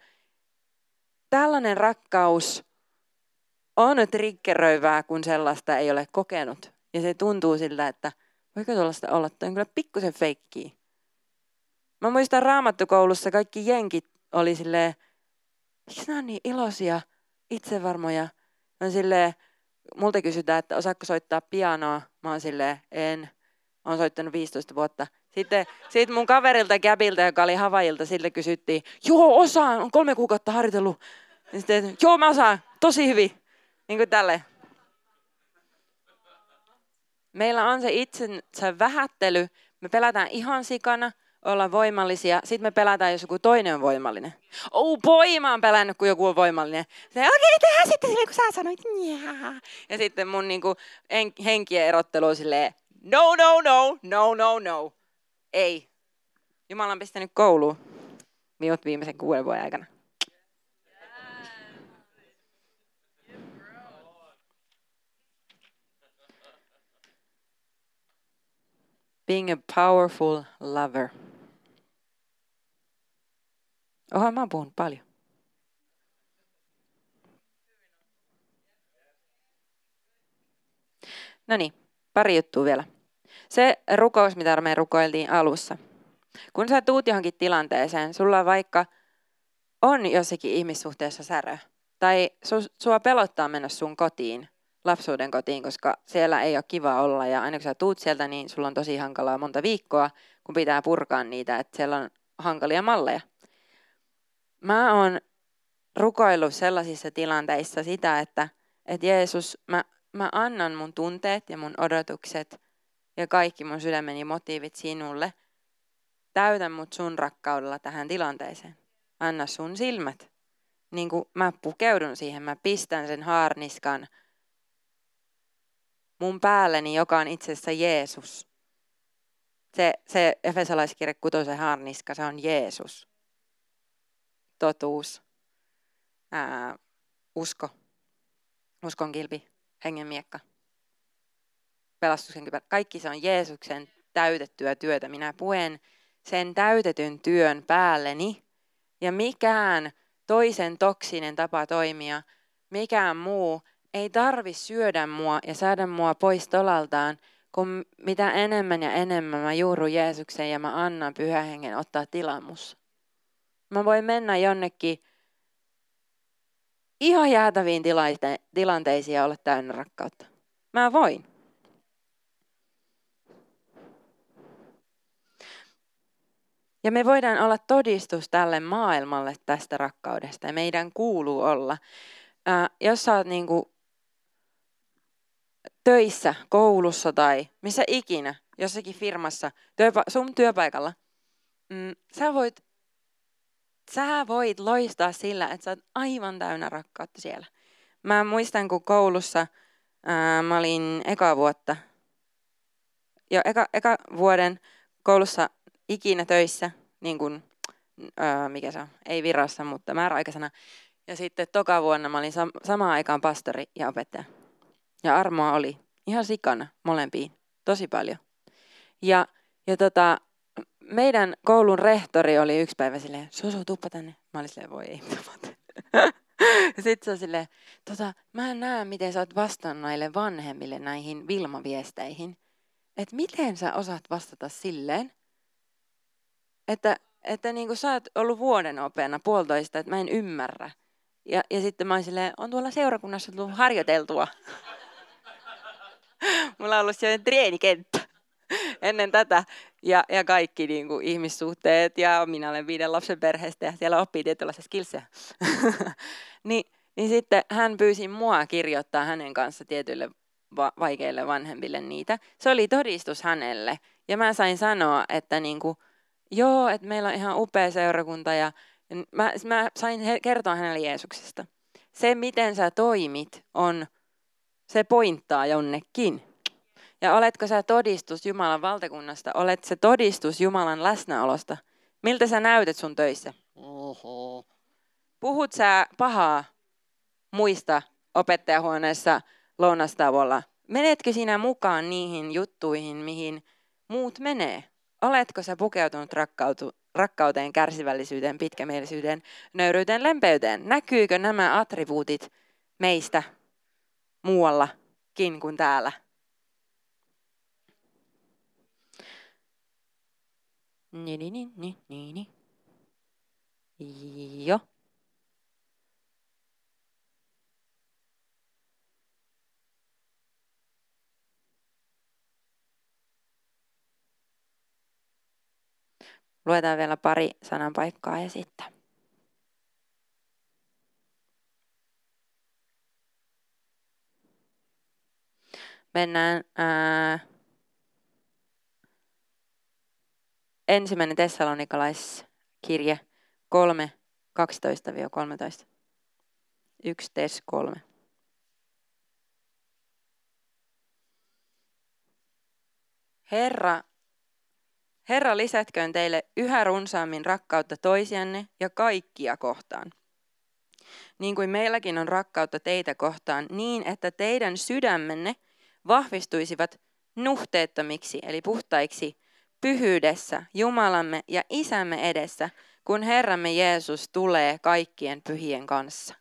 Tällainen 1.30 1.76
rakkaus 1.76 2.64
on 3.76 3.97
triggeröivää, 4.11 5.03
kun 5.03 5.24
sellaista 5.24 5.78
ei 5.78 5.91
ole 5.91 6.07
kokenut. 6.12 6.72
Ja 6.95 7.01
se 7.01 7.14
tuntuu 7.14 7.59
siltä, 7.59 7.89
että 7.89 8.12
voiko 8.57 8.72
tuollaista 8.72 9.12
olla, 9.12 9.30
Tämä 9.30 9.49
on 9.49 9.55
kyllä 9.55 9.70
pikkusen 9.74 10.12
feikkiä. 10.12 10.70
Mä 12.01 12.11
muistan 12.11 12.43
raamattukoulussa 12.43 13.30
kaikki 13.30 13.66
jenkit 13.66 14.14
oli 14.35 14.55
silleen, 14.55 14.95
miksi 15.87 16.07
nämä 16.07 16.18
on 16.18 16.26
niin 16.26 16.41
iloisia, 16.45 17.01
itsevarmoja? 17.51 18.28
On 18.80 18.93
silleen, 18.93 19.35
multa 19.97 20.22
kysytään, 20.22 20.59
että 20.59 20.76
osaatko 20.76 21.07
soittaa 21.07 21.41
pianoa? 21.41 22.03
Mä 22.22 22.30
oon 22.30 22.41
silleen, 22.41 22.80
en. 22.93 23.30
Olen 23.85 23.99
soittanut 23.99 24.32
15 24.32 24.74
vuotta. 24.74 25.07
Sitten 25.30 25.66
sit 25.89 26.11
mun 26.11 26.26
kaverilta 26.26 26.78
Gäbiltä, 26.78 27.22
joka 27.22 27.43
oli 27.43 27.55
Havailta, 27.55 28.07
sille 28.07 28.30
kysyttiin, 28.30 28.82
joo 29.05 29.41
osaan, 29.41 29.82
on 29.82 29.91
kolme 29.91 30.14
kuukautta 30.14 30.53
harjoitellut. 30.53 31.01
Ja 31.53 31.59
sitten, 31.59 31.97
joo 32.03 32.18
mä 32.18 32.28
osaan, 32.28 32.62
tosi 32.80 33.09
hyvin. 33.09 33.30
Niin 33.89 33.99
kuin 33.99 34.09
tälle. 34.09 34.45
Meillä 37.32 37.68
on 37.68 37.80
se 37.80 37.93
itsensä 37.93 38.78
vähättely. 38.78 39.47
Me 39.80 39.89
pelätään 39.89 40.28
ihan 40.28 40.64
sikana 40.64 41.12
olla 41.45 41.70
voimallisia. 41.70 42.40
Sitten 42.45 42.66
me 42.66 42.70
pelataan, 42.70 43.12
jos 43.12 43.22
joku 43.22 43.38
toinen 43.38 43.74
on 43.74 43.80
voimallinen. 43.80 44.34
Oh 44.70 44.99
boy, 44.99 45.40
mä 45.40 45.51
oon 45.51 45.61
pelännyt, 45.61 45.99
kun 45.99 46.09
joku 46.09 46.26
on 46.26 46.36
voimallinen. 46.36 46.84
okei, 47.11 47.22
okay, 47.22 47.59
tehdään 47.61 47.88
sitten 47.88 48.11
silleen, 48.11 48.26
kun 48.26 48.34
sä 48.34 48.42
sanoit. 48.55 48.80
Njää. 49.01 49.61
Ja 49.88 49.99
sitten 49.99 50.28
mun 50.28 50.49
niinku, 50.49 50.76
henkien 51.45 51.86
erottelu 51.86 52.26
on 52.26 52.36
silleen, 52.36 52.74
no, 53.03 53.34
no, 53.34 53.61
no, 53.61 53.99
no, 54.03 54.34
no, 54.34 54.59
no. 54.59 54.92
Ei. 55.53 55.88
Jumala 56.68 56.92
on 56.92 56.99
pistänyt 56.99 57.30
kouluun 57.34 57.78
minut 58.59 58.84
viimeisen 58.84 59.18
kuuden 59.18 59.45
vuoden 59.45 59.62
aikana. 59.62 59.86
Being 69.26 69.51
a 69.51 69.57
powerful 69.74 70.42
lover. 70.61 71.24
Oha, 74.13 74.31
mä 74.31 74.47
oon 74.55 74.73
paljon. 74.77 75.01
No 81.47 81.57
niin, 81.57 81.73
pari 82.13 82.37
juttua 82.37 82.65
vielä. 82.65 82.85
Se 83.49 83.79
rukous, 83.97 84.37
mitä 84.37 84.61
me 84.61 84.75
rukoiltiin 84.75 85.31
alussa. 85.31 85.77
Kun 86.53 86.69
sä 86.69 86.83
tuut 86.83 87.07
johonkin 87.07 87.35
tilanteeseen, 87.35 88.15
sulla 88.15 88.45
vaikka 88.45 88.87
on 89.83 90.07
jossakin 90.07 90.53
ihmissuhteessa 90.53 91.23
särö, 91.23 91.57
tai 91.99 92.31
su, 92.45 92.57
sua 92.83 93.01
pelottaa 93.01 93.49
mennä 93.49 93.69
sun 93.69 93.97
kotiin, 93.97 94.49
lapsuuden 94.85 95.31
kotiin, 95.31 95.63
koska 95.63 95.99
siellä 96.07 96.43
ei 96.43 96.57
ole 96.57 96.65
kiva 96.69 97.03
olla, 97.03 97.27
ja 97.27 97.43
aina 97.43 97.59
kun 97.59 97.63
sä 97.63 97.75
tuut 97.75 97.99
sieltä, 97.99 98.29
niin 98.29 98.49
sulla 98.49 98.69
on 98.69 98.75
tosi 98.75 98.97
hankalaa 98.97 99.39
monta 99.39 99.63
viikkoa, 99.63 100.11
kun 100.45 100.55
pitää 100.55 100.83
purkaa 100.83 101.25
niitä, 101.25 101.59
että 101.59 101.77
siellä 101.77 101.97
on 101.97 102.11
hankalia 102.39 102.83
malleja. 102.83 103.21
Mä 104.65 104.95
oon 104.95 105.21
rukoillut 105.97 106.55
sellaisissa 106.55 107.11
tilanteissa 107.11 107.83
sitä, 107.83 108.21
että, 108.21 108.49
että 108.87 109.07
Jeesus, 109.07 109.59
mä, 109.69 109.85
mä 110.12 110.29
annan 110.33 110.75
mun 110.75 110.93
tunteet 110.93 111.51
ja 111.51 111.57
mun 111.57 111.75
odotukset 111.79 112.61
ja 113.17 113.27
kaikki 113.27 113.65
mun 113.65 113.81
sydämeni 113.81 114.25
motiivit 114.25 114.77
sinulle. 114.77 115.33
Täytä 116.33 116.69
mut 116.69 116.93
sun 116.93 117.19
rakkaudella 117.19 117.79
tähän 117.79 118.09
tilanteeseen. 118.09 118.77
Anna 119.21 119.47
sun 119.47 119.77
silmät. 119.77 120.31
Niin 120.91 121.09
kuin 121.09 121.25
mä 121.35 121.53
pukeudun 121.62 122.17
siihen, 122.17 122.43
mä 122.43 122.57
pistän 122.57 123.07
sen 123.07 123.23
haarniskan 123.23 124.07
mun 126.19 126.41
päälleni, 126.41 126.97
joka 126.97 127.19
on 127.19 127.29
itse 127.29 127.53
asiassa 127.53 127.73
Jeesus. 127.73 128.49
Se, 129.75 129.95
se 130.09 130.39
Efesalaiskirja 130.45 131.15
kutosen 131.21 131.59
haarniska, 131.59 132.15
se 132.15 132.25
on 132.25 132.43
Jeesus 132.43 133.14
totuus, 134.65 135.23
ää, 136.33 136.77
usko, 137.35 137.69
uskon 138.87 139.12
kilpi, 139.12 139.49
hengen 139.85 140.07
miekka, 140.07 140.41
pelastuksen 142.01 142.45
kypärä. 142.45 142.67
Kaikki 142.69 143.01
se 143.01 143.09
on 143.09 143.23
Jeesuksen 143.23 143.89
täytettyä 144.12 144.75
työtä. 144.75 145.09
Minä 145.09 145.33
puen 145.33 145.81
sen 146.23 146.55
täytetyn 146.55 147.21
työn 147.21 147.62
päälleni 147.67 148.45
ja 149.01 149.12
mikään 149.12 149.93
toisen 150.27 150.79
toksinen 150.79 151.37
tapa 151.37 151.67
toimia, 151.67 152.23
mikään 152.71 153.17
muu 153.17 153.62
ei 153.95 154.11
tarvi 154.11 154.53
syödä 154.53 155.07
mua 155.07 155.39
ja 155.47 155.55
saada 155.55 155.87
mua 155.87 156.15
pois 156.15 156.49
tolaltaan, 156.49 157.19
kun 157.53 157.85
mitä 157.99 158.31
enemmän 158.31 158.83
ja 158.83 158.93
enemmän 158.93 159.41
mä 159.41 159.55
juurun 159.55 159.93
Jeesuksen 159.93 160.51
ja 160.51 160.59
mä 160.59 160.85
annan 160.85 161.15
pyhän 161.15 161.45
hengen 161.45 161.79
ottaa 161.79 162.07
tilamus. 162.07 162.84
Mä 163.71 163.85
voin 163.85 164.05
mennä 164.05 164.37
jonnekin 164.37 164.99
ihan 167.01 167.31
jäätäviin 167.31 167.83
tilanteisiin 168.55 169.15
ja 169.15 169.25
olla 169.25 169.37
täynnä 169.37 169.73
rakkautta. 169.73 170.27
Mä 170.73 170.93
voin. 170.93 171.25
Ja 176.85 176.93
me 176.93 177.05
voidaan 177.05 177.39
olla 177.39 177.59
todistus 177.59 178.29
tälle 178.29 178.61
maailmalle 178.61 179.35
tästä 179.47 179.77
rakkaudesta 179.77 180.47
ja 180.47 180.53
meidän 180.53 180.93
kuuluu 180.93 181.41
olla. 181.41 181.79
Ää, 182.47 182.71
jos 182.81 183.05
sä 183.05 183.15
oot 183.15 183.27
niinku 183.27 183.73
töissä, 185.85 186.35
koulussa 186.49 187.12
tai 187.12 187.49
missä 187.62 187.83
ikinä, 187.89 188.35
jossakin 188.59 188.95
firmassa, 188.95 189.51
työpa- 189.77 190.11
sun 190.11 190.35
työpaikalla, 190.35 190.93
mm, 191.69 191.93
sä 192.12 192.35
voit 192.35 192.65
sä 193.93 194.26
voit 194.26 194.61
loistaa 194.61 195.12
sillä, 195.12 195.49
että 195.49 195.64
sä 195.64 195.70
oot 195.70 195.78
aivan 195.95 196.39
täynnä 196.39 196.68
rakkautta 196.68 197.20
siellä. 197.20 197.47
Mä 198.03 198.24
muistan, 198.24 198.68
kun 198.68 198.85
koulussa 198.85 199.47
ää, 200.07 200.43
mä 200.43 200.59
olin 200.59 201.03
eka 201.05 201.37
vuotta, 201.37 201.76
jo 203.30 203.41
eka, 203.45 203.66
eka 203.74 203.97
vuoden 204.16 204.61
koulussa 205.03 205.51
ikinä 205.89 206.24
töissä, 206.24 206.70
niin 207.01 207.18
kuin, 207.18 207.43
ää, 208.16 208.49
mikä 208.49 208.70
se 208.70 208.78
on, 208.78 208.89
ei 209.07 209.22
virassa, 209.22 209.64
mutta 209.64 209.95
määräaikaisena. 209.95 210.51
Ja 211.07 211.16
sitten 211.16 211.47
toka 211.53 211.82
vuonna 211.82 212.09
mä 212.09 212.18
olin 212.18 212.32
sam- 212.32 212.61
samaan 212.66 212.91
aikaan 212.91 213.20
pastori 213.20 213.64
ja 213.76 213.89
opettaja. 213.89 214.24
Ja 215.05 215.16
armoa 215.16 215.53
oli 215.53 215.78
ihan 216.07 216.24
sikana 216.24 216.66
molempiin, 216.82 217.32
tosi 217.64 217.89
paljon. 217.89 218.16
Ja, 219.03 219.26
ja 219.66 219.76
tota, 219.76 220.18
meidän 220.91 221.35
koulun 221.45 221.78
rehtori 221.78 222.39
oli 222.39 222.61
yksi 222.61 222.74
päivä 222.76 222.99
silleen, 222.99 223.28
Susu, 223.30 223.64
tuppa 223.64 223.91
tänne. 223.91 224.14
Mä 224.32 224.41
olin 224.41 224.49
silleen, 224.49 224.70
voi 224.70 224.85
ei, 224.85 225.01
Sitten 226.85 227.05
se 227.05 227.11
on 227.11 227.18
silleen, 227.18 227.47
tota, 227.85 228.12
mä 228.32 228.51
en 228.51 228.61
näe, 228.61 228.85
miten 228.85 229.12
sä 229.12 229.20
oot 229.20 229.35
vastannut 229.35 229.82
näille 229.82 230.14
vanhemmille 230.14 230.78
näihin 230.78 231.28
Vilma-viesteihin. 231.28 232.37
Että 232.97 233.16
miten 233.16 233.57
sä 233.57 233.74
osaat 233.74 234.05
vastata 234.11 234.49
silleen, 234.49 235.12
että, 236.68 236.97
että 237.24 237.53
niin 237.53 237.66
kuin 237.66 237.76
sä 237.76 237.93
oot 237.93 238.09
ollut 238.14 238.39
vuoden 238.39 238.78
opeena 238.78 239.18
puolitoista, 239.24 239.78
että 239.78 239.91
mä 239.91 240.01
en 240.01 240.09
ymmärrä. 240.09 240.70
Ja, 241.24 241.43
ja 241.51 241.61
sitten 241.61 241.87
mä 241.87 241.95
oon 241.95 242.05
silleen, 242.05 242.32
on 242.37 242.51
tuolla 242.51 242.70
seurakunnassa 242.70 243.32
tullut 243.32 243.57
harjoiteltua. 243.57 244.28
Mulla 246.59 246.76
on 246.76 246.80
ollut 246.80 246.97
sellainen 246.97 247.24
treenikenttä 247.24 248.04
ennen 248.85 249.12
tätä. 249.12 249.45
Ja, 249.82 250.05
ja 250.09 250.24
kaikki 250.24 250.66
niin 250.66 250.89
kuin, 250.89 251.07
ihmissuhteet 251.07 251.99
ja 251.99 252.26
minä 252.26 252.51
olen 252.51 252.66
viiden 252.66 252.93
lapsen 252.93 253.20
perheestä 253.20 253.66
ja 253.66 253.72
siellä 253.72 254.01
oppii 254.01 254.24
tietynlaisia 254.24 254.62
skillsejä. 254.62 255.07
niin, 256.49 256.64
niin 256.97 257.09
sitten 257.09 257.43
hän 257.51 257.76
pyysi 257.76 258.09
mua 258.09 258.47
kirjoittaa 258.47 259.05
hänen 259.05 259.35
kanssa 259.35 259.64
tietyille 259.64 260.11
va- 260.57 260.72
vaikeille 260.78 261.26
vanhemmille 261.26 261.80
niitä. 261.80 262.18
Se 262.41 262.51
oli 262.51 262.68
todistus 262.68 263.22
hänelle. 263.22 263.78
Ja 264.09 264.16
mä 264.16 264.32
sain 264.32 264.59
sanoa, 264.59 265.05
että 265.09 265.41
niin 265.41 265.61
kuin, 265.61 265.76
joo, 266.30 266.68
että 266.68 266.87
meillä 266.87 267.09
on 267.09 267.14
ihan 267.14 267.37
upea 267.37 267.70
seurakunta 267.70 268.35
ja 268.35 268.53
mä, 269.12 269.32
mä 269.45 269.68
sain 269.76 270.01
he- 270.01 270.20
kertoa 270.20 270.55
hänelle 270.55 270.78
Jeesuksesta. 270.78 271.47
Se, 271.93 272.14
miten 272.14 272.57
sä 272.57 272.70
toimit, 272.70 273.45
on, 273.55 273.87
se 274.66 274.85
pointtaa 274.85 275.47
jonnekin. 275.47 276.34
Ja 277.05 277.15
oletko 277.15 277.47
sä 277.47 277.63
todistus 277.63 278.27
Jumalan 278.27 278.63
valtakunnasta? 278.63 279.31
Olet 279.35 279.65
se 279.65 279.77
todistus 279.77 280.41
Jumalan 280.41 280.83
läsnäolosta? 280.83 281.57
Miltä 282.03 282.27
sä 282.27 282.41
näytät 282.41 282.77
sun 282.77 282.97
töissä? 282.97 283.35
Oho. 283.57 284.47
Puhut 285.21 285.53
sä 285.53 285.87
pahaa 285.99 286.45
muista 287.31 287.83
opettajahuoneessa 288.15 289.21
lounastauolla? 289.59 290.43
Menetkö 290.69 291.13
sinä 291.13 291.39
mukaan 291.39 291.91
niihin 291.91 292.33
juttuihin, 292.33 292.97
mihin 292.97 293.45
muut 293.89 294.19
menee? 294.19 294.65
Oletko 295.03 295.43
sä 295.43 295.57
pukeutunut 295.57 296.13
rakkautu, 296.13 296.73
rakkauteen, 296.95 297.53
kärsivällisyyteen, 297.53 298.39
pitkämielisyyteen, 298.39 299.23
nöyryyteen, 299.53 300.03
lempeyteen? 300.03 300.69
Näkyykö 300.69 301.19
nämä 301.19 301.61
attribuutit 301.61 302.33
meistä 302.79 303.23
muuallakin 304.23 305.41
kuin 305.41 305.57
täällä? 305.57 306.04
Niin, 310.95 311.18
niin, 311.18 311.32
niin, 311.32 311.53
niin, 311.57 312.14
niin. 312.14 312.14
niin. 313.78 314.47
Joo. 314.47 314.61
Luetaan 326.47 326.78
vielä 326.78 326.97
pari 326.97 327.30
sananpaikkaa 327.42 328.20
ja 328.20 328.30
sitten. 328.30 328.66
Mennään 335.95 336.45
ää, 336.59 337.18
ensimmäinen 340.69 341.17
tessalonikalaiskirje 341.17 343.01
3, 343.49 343.93
12-13. 345.62 345.67
1 346.85 347.11
tes 347.15 347.43
3. 347.47 347.73
Herra, 353.33 353.83
Herra 355.09 355.37
lisätköön 355.37 355.93
teille 355.93 356.25
yhä 356.37 356.65
runsaammin 356.65 357.25
rakkautta 357.25 357.77
toisianne 357.77 358.49
ja 358.61 358.71
kaikkia 358.71 359.37
kohtaan. 359.37 359.91
Niin 361.19 361.35
kuin 361.35 361.51
meilläkin 361.51 361.99
on 361.99 362.09
rakkautta 362.09 362.61
teitä 362.61 362.95
kohtaan, 362.95 363.47
niin 363.51 363.87
että 363.87 364.11
teidän 364.11 364.57
sydämenne 364.57 365.37
vahvistuisivat 365.87 366.81
nuhteettomiksi 367.17 368.19
eli 368.23 368.43
puhtaiksi 368.43 369.17
pyhyydessä 369.65 370.43
Jumalamme 370.55 371.21
ja 371.29 371.43
Isämme 371.51 372.11
edessä, 372.11 372.51
kun 372.85 373.03
Herramme 373.03 373.53
Jeesus 373.53 374.09
tulee 374.09 374.59
kaikkien 374.59 375.23
pyhien 375.23 375.67
kanssa. 375.67 376.15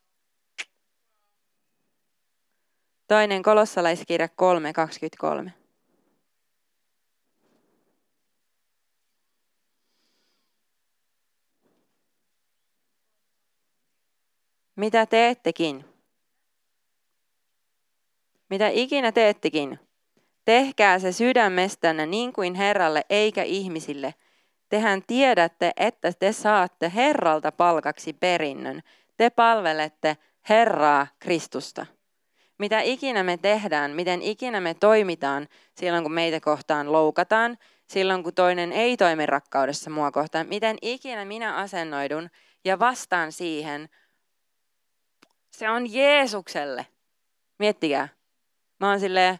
Toinen 3.07 3.43
kolossalaiskirja 3.43 4.27
3.23. 4.27 5.49
Mitä 14.75 15.05
teettekin? 15.05 15.85
Mitä 18.49 18.69
ikinä 18.69 19.11
teettekin? 19.11 19.79
Tehkää 20.45 20.99
se 20.99 21.11
sydämestänne 21.11 22.05
niin 22.05 22.33
kuin 22.33 22.55
Herralle 22.55 23.01
eikä 23.09 23.43
ihmisille. 23.43 24.13
Tehän 24.69 25.01
tiedätte, 25.07 25.71
että 25.77 26.13
te 26.19 26.31
saatte 26.31 26.91
Herralta 26.95 27.51
palkaksi 27.51 28.13
perinnön. 28.13 28.81
Te 29.17 29.29
palvelette 29.29 30.17
Herraa 30.49 31.07
Kristusta. 31.19 31.85
Mitä 32.59 32.81
ikinä 32.81 33.23
me 33.23 33.37
tehdään, 33.37 33.91
miten 33.91 34.21
ikinä 34.21 34.61
me 34.61 34.73
toimitaan 34.73 35.47
silloin, 35.77 36.03
kun 36.03 36.13
meitä 36.13 36.39
kohtaan 36.39 36.91
loukataan, 36.91 37.57
silloin 37.87 38.23
kun 38.23 38.33
toinen 38.33 38.71
ei 38.71 38.97
toimi 38.97 39.25
rakkaudessa 39.25 39.89
mua 39.89 40.11
kohtaan, 40.11 40.47
miten 40.47 40.77
ikinä 40.81 41.25
minä 41.25 41.55
asennoidun 41.55 42.29
ja 42.65 42.79
vastaan 42.79 43.31
siihen, 43.31 43.89
se 45.51 45.69
on 45.69 45.93
Jeesukselle. 45.93 46.87
Miettikää. 47.59 48.07
Mä 48.79 48.89
oon 48.89 48.99
silleen, 48.99 49.39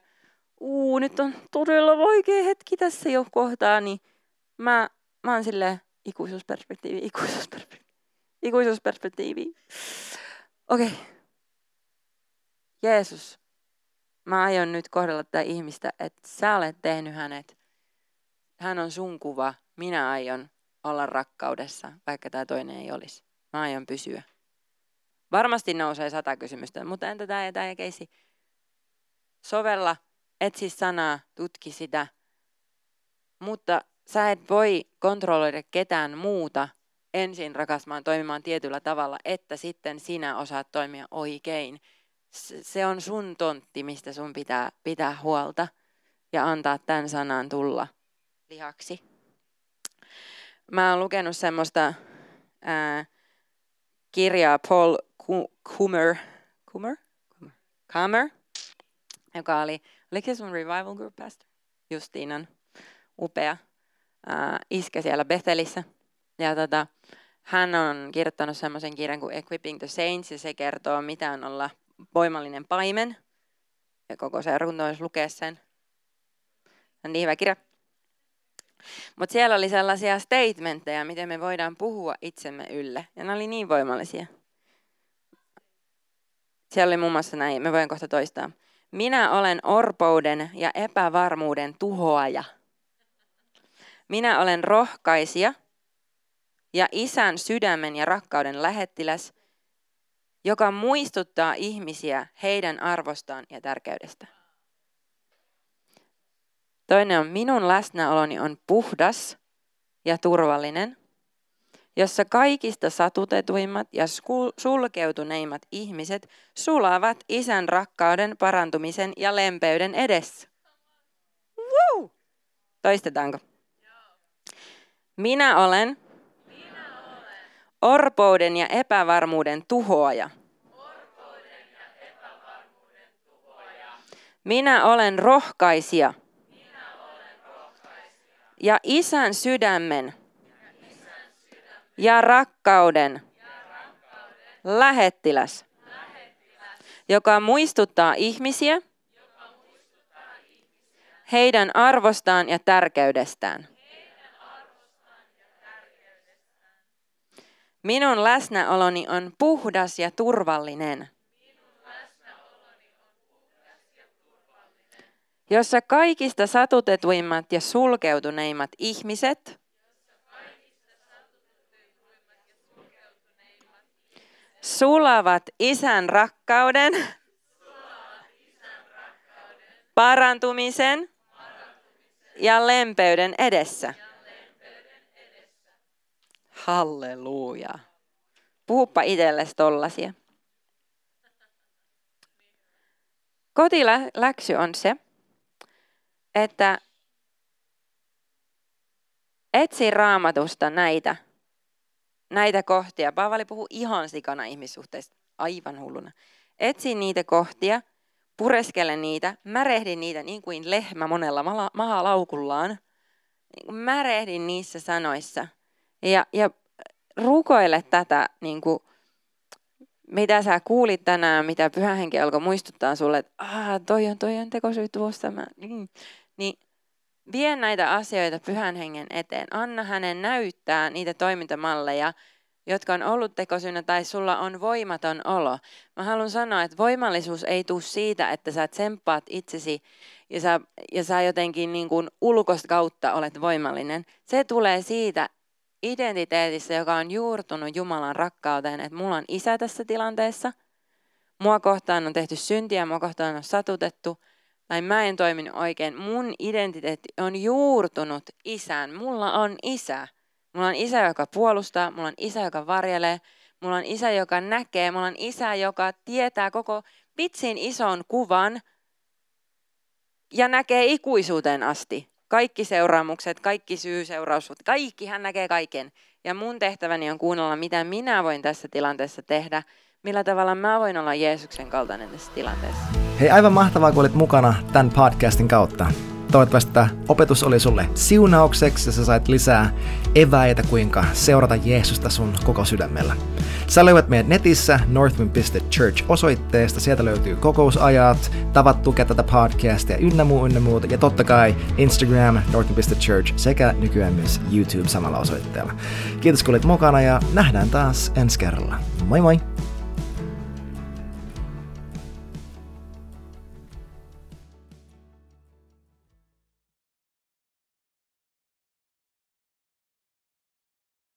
uu, 0.64 1.00
nyt 1.00 1.20
on 1.20 1.34
todella 1.52 1.98
vaikea 1.98 2.44
hetki 2.44 2.78
tässä 2.78 3.10
jo 3.10 3.26
kohtaa, 3.32 3.82
niin 3.82 4.00
mä, 4.58 4.90
mä 5.24 5.34
oon 5.34 5.44
silleen, 5.44 5.82
ikuisuusperspektiivi, 6.06 7.06
ikuisuusperspektiivi, 7.06 7.86
ikuisuusperspektiivi. 8.44 9.54
Okei. 10.70 10.88
Okay. 10.88 10.98
Jeesus, 12.84 13.40
mä 14.26 14.44
aion 14.44 14.72
nyt 14.72 14.90
kohdella 14.90 15.24
tätä 15.24 15.42
ihmistä, 15.42 15.94
että 16.00 16.22
sä 16.28 16.56
olet 16.56 16.78
tehnyt 16.82 17.16
hänet. 17.16 17.58
Hän 18.56 18.80
on 18.80 18.92
sun 18.92 19.20
kuva. 19.20 19.54
Minä 19.76 20.10
aion 20.10 20.50
olla 20.84 21.06
rakkaudessa, 21.06 21.94
vaikka 22.08 22.30
tämä 22.30 22.46
toinen 22.46 22.78
ei 22.78 22.92
olisi. 22.92 23.24
Mä 23.54 23.62
aion 23.62 23.86
pysyä. 23.86 24.22
Varmasti 25.32 25.74
nousee 25.74 26.10
sata 26.10 26.38
kysymystä, 26.38 26.84
mutta 26.84 27.08
entä 27.08 27.28
tämä 27.28 27.46
ja 27.46 27.54
tämä 27.54 27.68
ja 27.68 27.76
keisi? 27.76 28.10
Sovella 29.46 29.96
etsi 30.44 30.70
sanaa, 30.70 31.20
tutki 31.36 31.72
sitä, 31.72 32.08
mutta 33.40 33.82
sä 34.08 34.32
et 34.32 34.50
voi 34.50 34.86
kontrolloida 35.00 35.64
ketään 35.72 36.18
muuta 36.18 36.70
ensin 37.14 37.56
rakastamaan, 37.56 38.04
toimimaan 38.04 38.44
tietyllä 38.44 38.80
tavalla, 38.80 39.18
että 39.26 39.58
sitten 39.58 40.00
sinä 40.00 40.38
osaat 40.38 40.72
toimia 40.72 41.06
oikein. 41.12 41.82
Se 42.62 42.86
on 42.86 43.02
sun 43.02 43.36
tontti, 43.38 43.84
mistä 43.84 44.14
sun 44.14 44.34
pitää 44.34 44.72
pitää 44.84 45.18
huolta 45.24 45.68
ja 46.34 46.50
antaa 46.50 46.78
tämän 46.78 47.10
sanan 47.10 47.50
tulla 47.50 47.88
lihaksi. 48.50 49.02
Mä 50.72 50.92
oon 50.92 51.00
lukenut 51.00 51.38
semmoista 51.38 51.94
ää, 52.62 53.06
kirjaa 54.12 54.60
Paul 54.60 54.98
Kummer, 55.78 56.16
Kummer? 56.72 56.96
Kummer, 57.94 58.30
joka 59.36 59.62
oli, 59.62 59.82
oliko 60.14 60.26
se 60.26 60.36
sun 60.36 60.52
revival 60.52 60.96
group 60.96 61.16
pastor? 61.16 61.48
Justiinan 61.90 62.48
upea 63.22 63.58
ää, 64.26 64.60
iskä 64.70 65.02
siellä 65.02 65.26
Bethelissä. 65.26 65.84
Ja 66.40 66.56
tota, 66.56 66.88
hän 67.42 67.76
on 67.76 68.10
kirjoittanut 68.12 68.58
semmoisen 68.58 68.96
kirjan 68.96 69.20
kuin 69.20 69.36
Equipping 69.36 69.80
the 69.80 69.88
Saints, 69.88 70.32
ja 70.32 70.38
se 70.38 70.54
kertoo, 70.54 71.02
mitä 71.02 71.32
on 71.32 71.44
olla 71.44 71.70
voimallinen 72.16 72.66
paimen. 72.66 73.18
Ja 74.10 74.18
koko 74.18 74.42
seurakunta 74.42 74.86
olisi 74.86 75.02
lukea 75.02 75.30
sen. 75.30 75.60
On 77.06 77.14
niin 77.14 77.24
hyvä 77.24 77.36
kirja. 77.36 77.56
Mutta 79.16 79.34
siellä 79.34 79.56
oli 79.56 79.70
sellaisia 79.70 80.20
statementteja, 80.20 81.06
miten 81.06 81.30
me 81.30 81.40
voidaan 81.40 81.76
puhua 81.76 82.16
itsemme 82.22 82.68
ylle. 82.70 83.08
Ja 83.16 83.24
ne 83.24 83.34
oli 83.34 83.48
niin 83.48 83.70
voimallisia. 83.70 84.26
Siellä 86.72 86.90
oli 86.90 86.98
muun 86.98 87.12
muassa 87.12 87.38
näin, 87.38 87.62
me 87.62 87.72
voin 87.72 87.90
kohta 87.90 88.08
toistaa. 88.08 88.52
Minä 88.94 89.32
olen 89.32 89.60
orpouden 89.64 90.52
ja 90.54 90.72
epävarmuuden 90.74 91.76
tuhoaja. 91.80 92.44
Minä 94.08 94.40
olen 94.40 94.64
rohkaisija 94.64 95.54
ja 96.74 96.88
isän 96.92 97.38
sydämen 97.38 97.96
ja 97.96 98.06
rakkauden 98.06 98.62
lähettiläs, 98.62 99.34
joka 100.44 100.72
muistuttaa 100.72 101.54
ihmisiä 101.54 102.28
heidän 102.44 102.80
arvostaan 102.80 103.46
ja 103.50 103.62
tärkeydestä. 103.62 104.28
Toinen 106.88 107.20
on 107.20 107.28
minun 107.28 107.68
läsnäoloni 107.68 108.40
on 108.40 108.58
puhdas 108.68 109.38
ja 110.06 110.18
turvallinen, 110.18 110.98
jossa 111.96 112.26
kaikista 112.26 112.90
satutetuimmat 112.90 113.88
ja 113.94 114.06
sulkeutuneimmat 114.58 115.62
ihmiset 115.72 116.30
sulavat 116.58 117.24
isän 117.30 117.70
rakkauden 117.70 118.38
parantumisen 118.38 119.14
ja 119.18 119.36
lempeyden 119.36 119.96
edessä. 119.96 120.48
Woo! 121.58 122.12
Toistetaanko? 122.82 123.38
Minä 125.18 125.66
olen, 125.66 125.98
orpouden 127.82 128.58
ja 128.58 128.68
epävarmuuden 128.68 129.64
tuhoaja. 129.68 130.30
Minä 134.44 134.86
olen 134.86 135.20
rohkaisija. 135.20 136.14
Minä 136.50 136.94
olen 137.00 137.40
sydämen 137.44 138.14
ja, 138.62 138.80
isän 138.84 139.34
sydämen. 139.34 140.23
Ja 141.98 142.22
rakkauden, 142.22 143.22
ja. 143.38 143.48
Lähettiläs, 144.64 145.66
joka 147.10 147.40
muistuttaa 147.40 148.14
ihmisiä, 148.14 148.74
joka 148.76 149.54
muistuttaa 149.66 150.36
ihmisiä 150.50 150.74
heidän 151.32 151.72
arvostaan 151.74 152.50
ja 152.50 152.60
tärkeydestään. 152.60 153.68
Minun 157.84 158.24
läsnäoloni 158.24 159.06
on 159.10 159.34
puhdas 159.38 160.00
ja 160.00 160.12
turvallinen. 160.12 161.10
Jossa 165.50 165.82
kaikista 165.82 166.48
satutetuimmat 166.48 167.54
ja 167.54 167.62
sulkeutuneimmat 167.62 168.70
ihmiset 168.78 169.63
sulavat 174.64 175.44
isän 175.60 176.10
rakkauden, 176.10 176.94
parantumisen 179.96 181.10
ja 182.36 182.68
lempeyden 182.68 183.36
edessä. 183.38 183.94
Halleluja. 186.50 187.80
Puhuppa 188.66 189.02
itsellesi 189.02 189.54
tollasia. 189.56 190.14
Kotiläksy 193.54 194.54
on 194.54 194.76
se, 194.76 194.96
että 196.36 196.78
etsi 199.54 199.92
raamatusta 199.92 200.70
näitä, 200.70 201.16
näitä 202.34 202.64
kohtia. 202.64 203.12
Paavali 203.12 203.46
puhuu 203.46 203.68
ihan 203.70 204.10
sikana 204.10 204.46
ihmissuhteista, 204.46 205.16
aivan 205.38 205.80
hulluna. 205.80 206.12
Etsi 206.60 206.96
niitä 206.96 207.24
kohtia, 207.24 207.82
pureskele 208.38 208.96
niitä, 208.96 209.38
märehdi 209.44 209.96
niitä 209.96 210.24
niin 210.24 210.42
kuin 210.42 210.70
lehmä 210.70 211.08
monella 211.08 211.70
mahalaukullaan. 211.74 212.78
Märehdin 213.72 214.48
niissä 214.48 214.80
sanoissa– 214.80 215.48
ja, 216.04 216.26
ja 216.34 216.50
rukoile 217.18 217.84
tätä, 217.90 218.30
niin 218.42 218.62
kuin, 218.62 218.80
mitä 220.08 220.42
sä 220.42 220.60
kuulit 220.60 221.04
tänään, 221.04 221.46
mitä 221.46 221.70
pyhä 221.70 221.96
henki 221.96 222.20
alkoi 222.20 222.40
muistuttaa 222.40 222.96
sulle, 222.96 223.18
että 223.18 223.32
ah, 223.38 223.82
toi 223.86 224.08
on, 224.08 224.18
toi 224.18 224.38
on 224.38 224.50
tekosyy 224.50 224.90
tuossa. 224.90 225.32
Mä, 225.32 225.46
niin, 225.58 225.90
niin 226.38 226.60
vie 227.32 227.56
näitä 227.56 227.92
asioita 227.92 228.40
pyhän 228.40 228.76
hengen 228.76 229.08
eteen. 229.10 229.48
Anna 229.52 229.84
hänen 229.84 230.22
näyttää 230.22 230.90
niitä 230.90 231.14
toimintamalleja, 231.14 232.14
jotka 232.68 232.94
on 232.94 233.04
ollut 233.04 233.36
tekosyynä 233.36 233.84
tai 233.84 234.04
sulla 234.04 234.40
on 234.40 234.62
voimaton 234.62 235.22
olo. 235.26 235.58
Mä 235.96 236.04
haluan 236.04 236.30
sanoa, 236.30 236.64
että 236.64 236.78
voimallisuus 236.78 237.44
ei 237.44 237.64
tule 237.64 237.82
siitä, 237.82 238.32
että 238.32 238.52
sä 238.52 238.68
tsemppaat 238.68 239.24
itsesi 239.30 239.84
ja 240.30 240.42
sä, 240.42 240.60
ja 240.92 241.04
sä 241.04 241.22
jotenkin 241.22 241.74
niin 241.74 241.90
kuin 241.90 242.10
ulkosta 242.22 242.68
kautta 242.68 243.14
olet 243.14 243.42
voimallinen. 243.42 244.06
Se 244.26 244.44
tulee 244.44 244.82
siitä, 244.82 245.30
identiteetissä, 245.84 246.74
joka 246.74 246.96
on 246.96 247.12
juurtunut 247.12 247.76
Jumalan 247.76 248.16
rakkauteen, 248.16 248.80
että 248.80 248.98
mulla 248.98 249.16
on 249.16 249.26
isä 249.28 249.58
tässä 249.58 249.86
tilanteessa, 249.86 250.54
mua 251.40 251.60
kohtaan 251.60 252.08
on 252.08 252.14
tehty 252.14 252.36
syntiä, 252.36 252.86
mua 252.86 253.00
kohtaan 253.00 253.36
on 253.36 253.44
satutettu, 253.44 254.18
tai 254.74 254.82
mä 254.82 255.04
en 255.04 255.16
toiminut 255.16 255.56
oikein. 255.56 255.98
Mun 255.98 256.34
identiteetti 256.40 257.10
on 257.18 257.36
juurtunut 257.36 258.24
isään. 258.46 258.94
Mulla 258.94 259.34
on 259.34 259.56
isä. 259.64 260.08
Mulla 260.54 260.68
on 260.68 260.76
isä, 260.76 261.02
joka 261.02 261.28
puolustaa, 261.28 261.92
mulla 261.92 262.08
on 262.08 262.14
isä, 262.18 262.42
joka 262.42 262.68
varjelee, 262.68 263.22
mulla 263.62 263.76
on 263.76 263.86
isä, 263.86 264.12
joka 264.12 264.42
näkee, 264.42 264.92
mulla 264.92 265.06
on 265.06 265.16
isä, 265.18 265.56
joka 265.56 265.94
tietää 266.06 266.52
koko 266.52 266.82
vitsin 267.18 267.58
ison 267.58 268.04
kuvan 268.08 268.62
ja 270.34 270.48
näkee 270.48 270.86
ikuisuuteen 270.86 271.64
asti 271.64 272.10
kaikki 272.28 272.66
seuraamukset, 272.66 273.40
kaikki 273.40 273.78
syy, 273.78 274.06
seuraus, 274.06 274.52
kaikki, 274.66 275.06
hän 275.06 275.24
näkee 275.24 275.48
kaiken. 275.48 275.92
Ja 276.24 276.34
mun 276.34 276.60
tehtäväni 276.60 277.12
on 277.12 277.18
kuunnella, 277.18 277.56
mitä 277.56 277.84
minä 277.84 278.24
voin 278.24 278.42
tässä 278.42 278.68
tilanteessa 278.72 279.22
tehdä, 279.22 279.64
millä 280.04 280.24
tavalla 280.24 280.56
mä 280.56 280.80
voin 280.80 280.98
olla 280.98 281.14
Jeesuksen 281.14 281.70
kaltainen 281.70 282.10
tässä 282.10 282.32
tilanteessa. 282.32 283.03
Hei, 283.20 283.30
aivan 283.30 283.54
mahtavaa, 283.54 283.92
kun 283.92 284.00
olit 284.00 284.14
mukana 284.14 284.54
tämän 284.72 284.90
podcastin 284.90 285.48
kautta. 285.48 285.86
Toivottavasti 286.32 286.72
tämä 286.72 286.90
opetus 287.08 287.44
oli 287.44 287.60
sulle 287.60 287.90
siunaukseksi 287.96 288.90
ja 288.90 288.94
sä 288.94 289.06
sait 289.06 289.28
lisää 289.28 289.74
eväitä, 290.16 290.64
kuinka 290.64 291.06
seurata 291.14 291.56
Jeesusta 291.56 292.10
sun 292.10 292.34
koko 292.44 292.66
sydämellä. 292.66 293.16
Sä 293.68 293.86
löydät 293.86 294.10
meidät 294.10 294.28
netissä 294.28 294.80
northwind.church 294.88 296.04
osoitteesta. 296.10 296.80
Sieltä 296.80 297.06
löytyy 297.06 297.36
kokousajat, 297.36 298.32
tavat 298.54 298.82
tukea 298.82 299.06
tätä 299.06 299.24
podcastia 299.24 299.98
ynnä 299.98 300.24
muu, 300.24 300.46
ynnä 300.46 300.60
muuta. 300.60 300.88
Ja 300.88 300.98
totta 300.98 301.24
kai 301.24 301.56
Instagram, 301.78 302.40
northwind.church 302.54 303.34
sekä 303.36 303.74
nykyään 303.80 304.14
myös 304.14 304.42
YouTube 304.52 304.90
samalla 304.90 305.18
osoitteella. 305.18 305.74
Kiitos 306.22 306.44
kun 306.44 306.52
olit 306.54 306.66
mukana 306.66 307.02
ja 307.02 307.20
nähdään 307.34 307.70
taas 307.70 308.12
ensi 308.16 308.40
kerralla. 308.40 308.76
Moi 309.08 309.22
moi! 309.22 309.40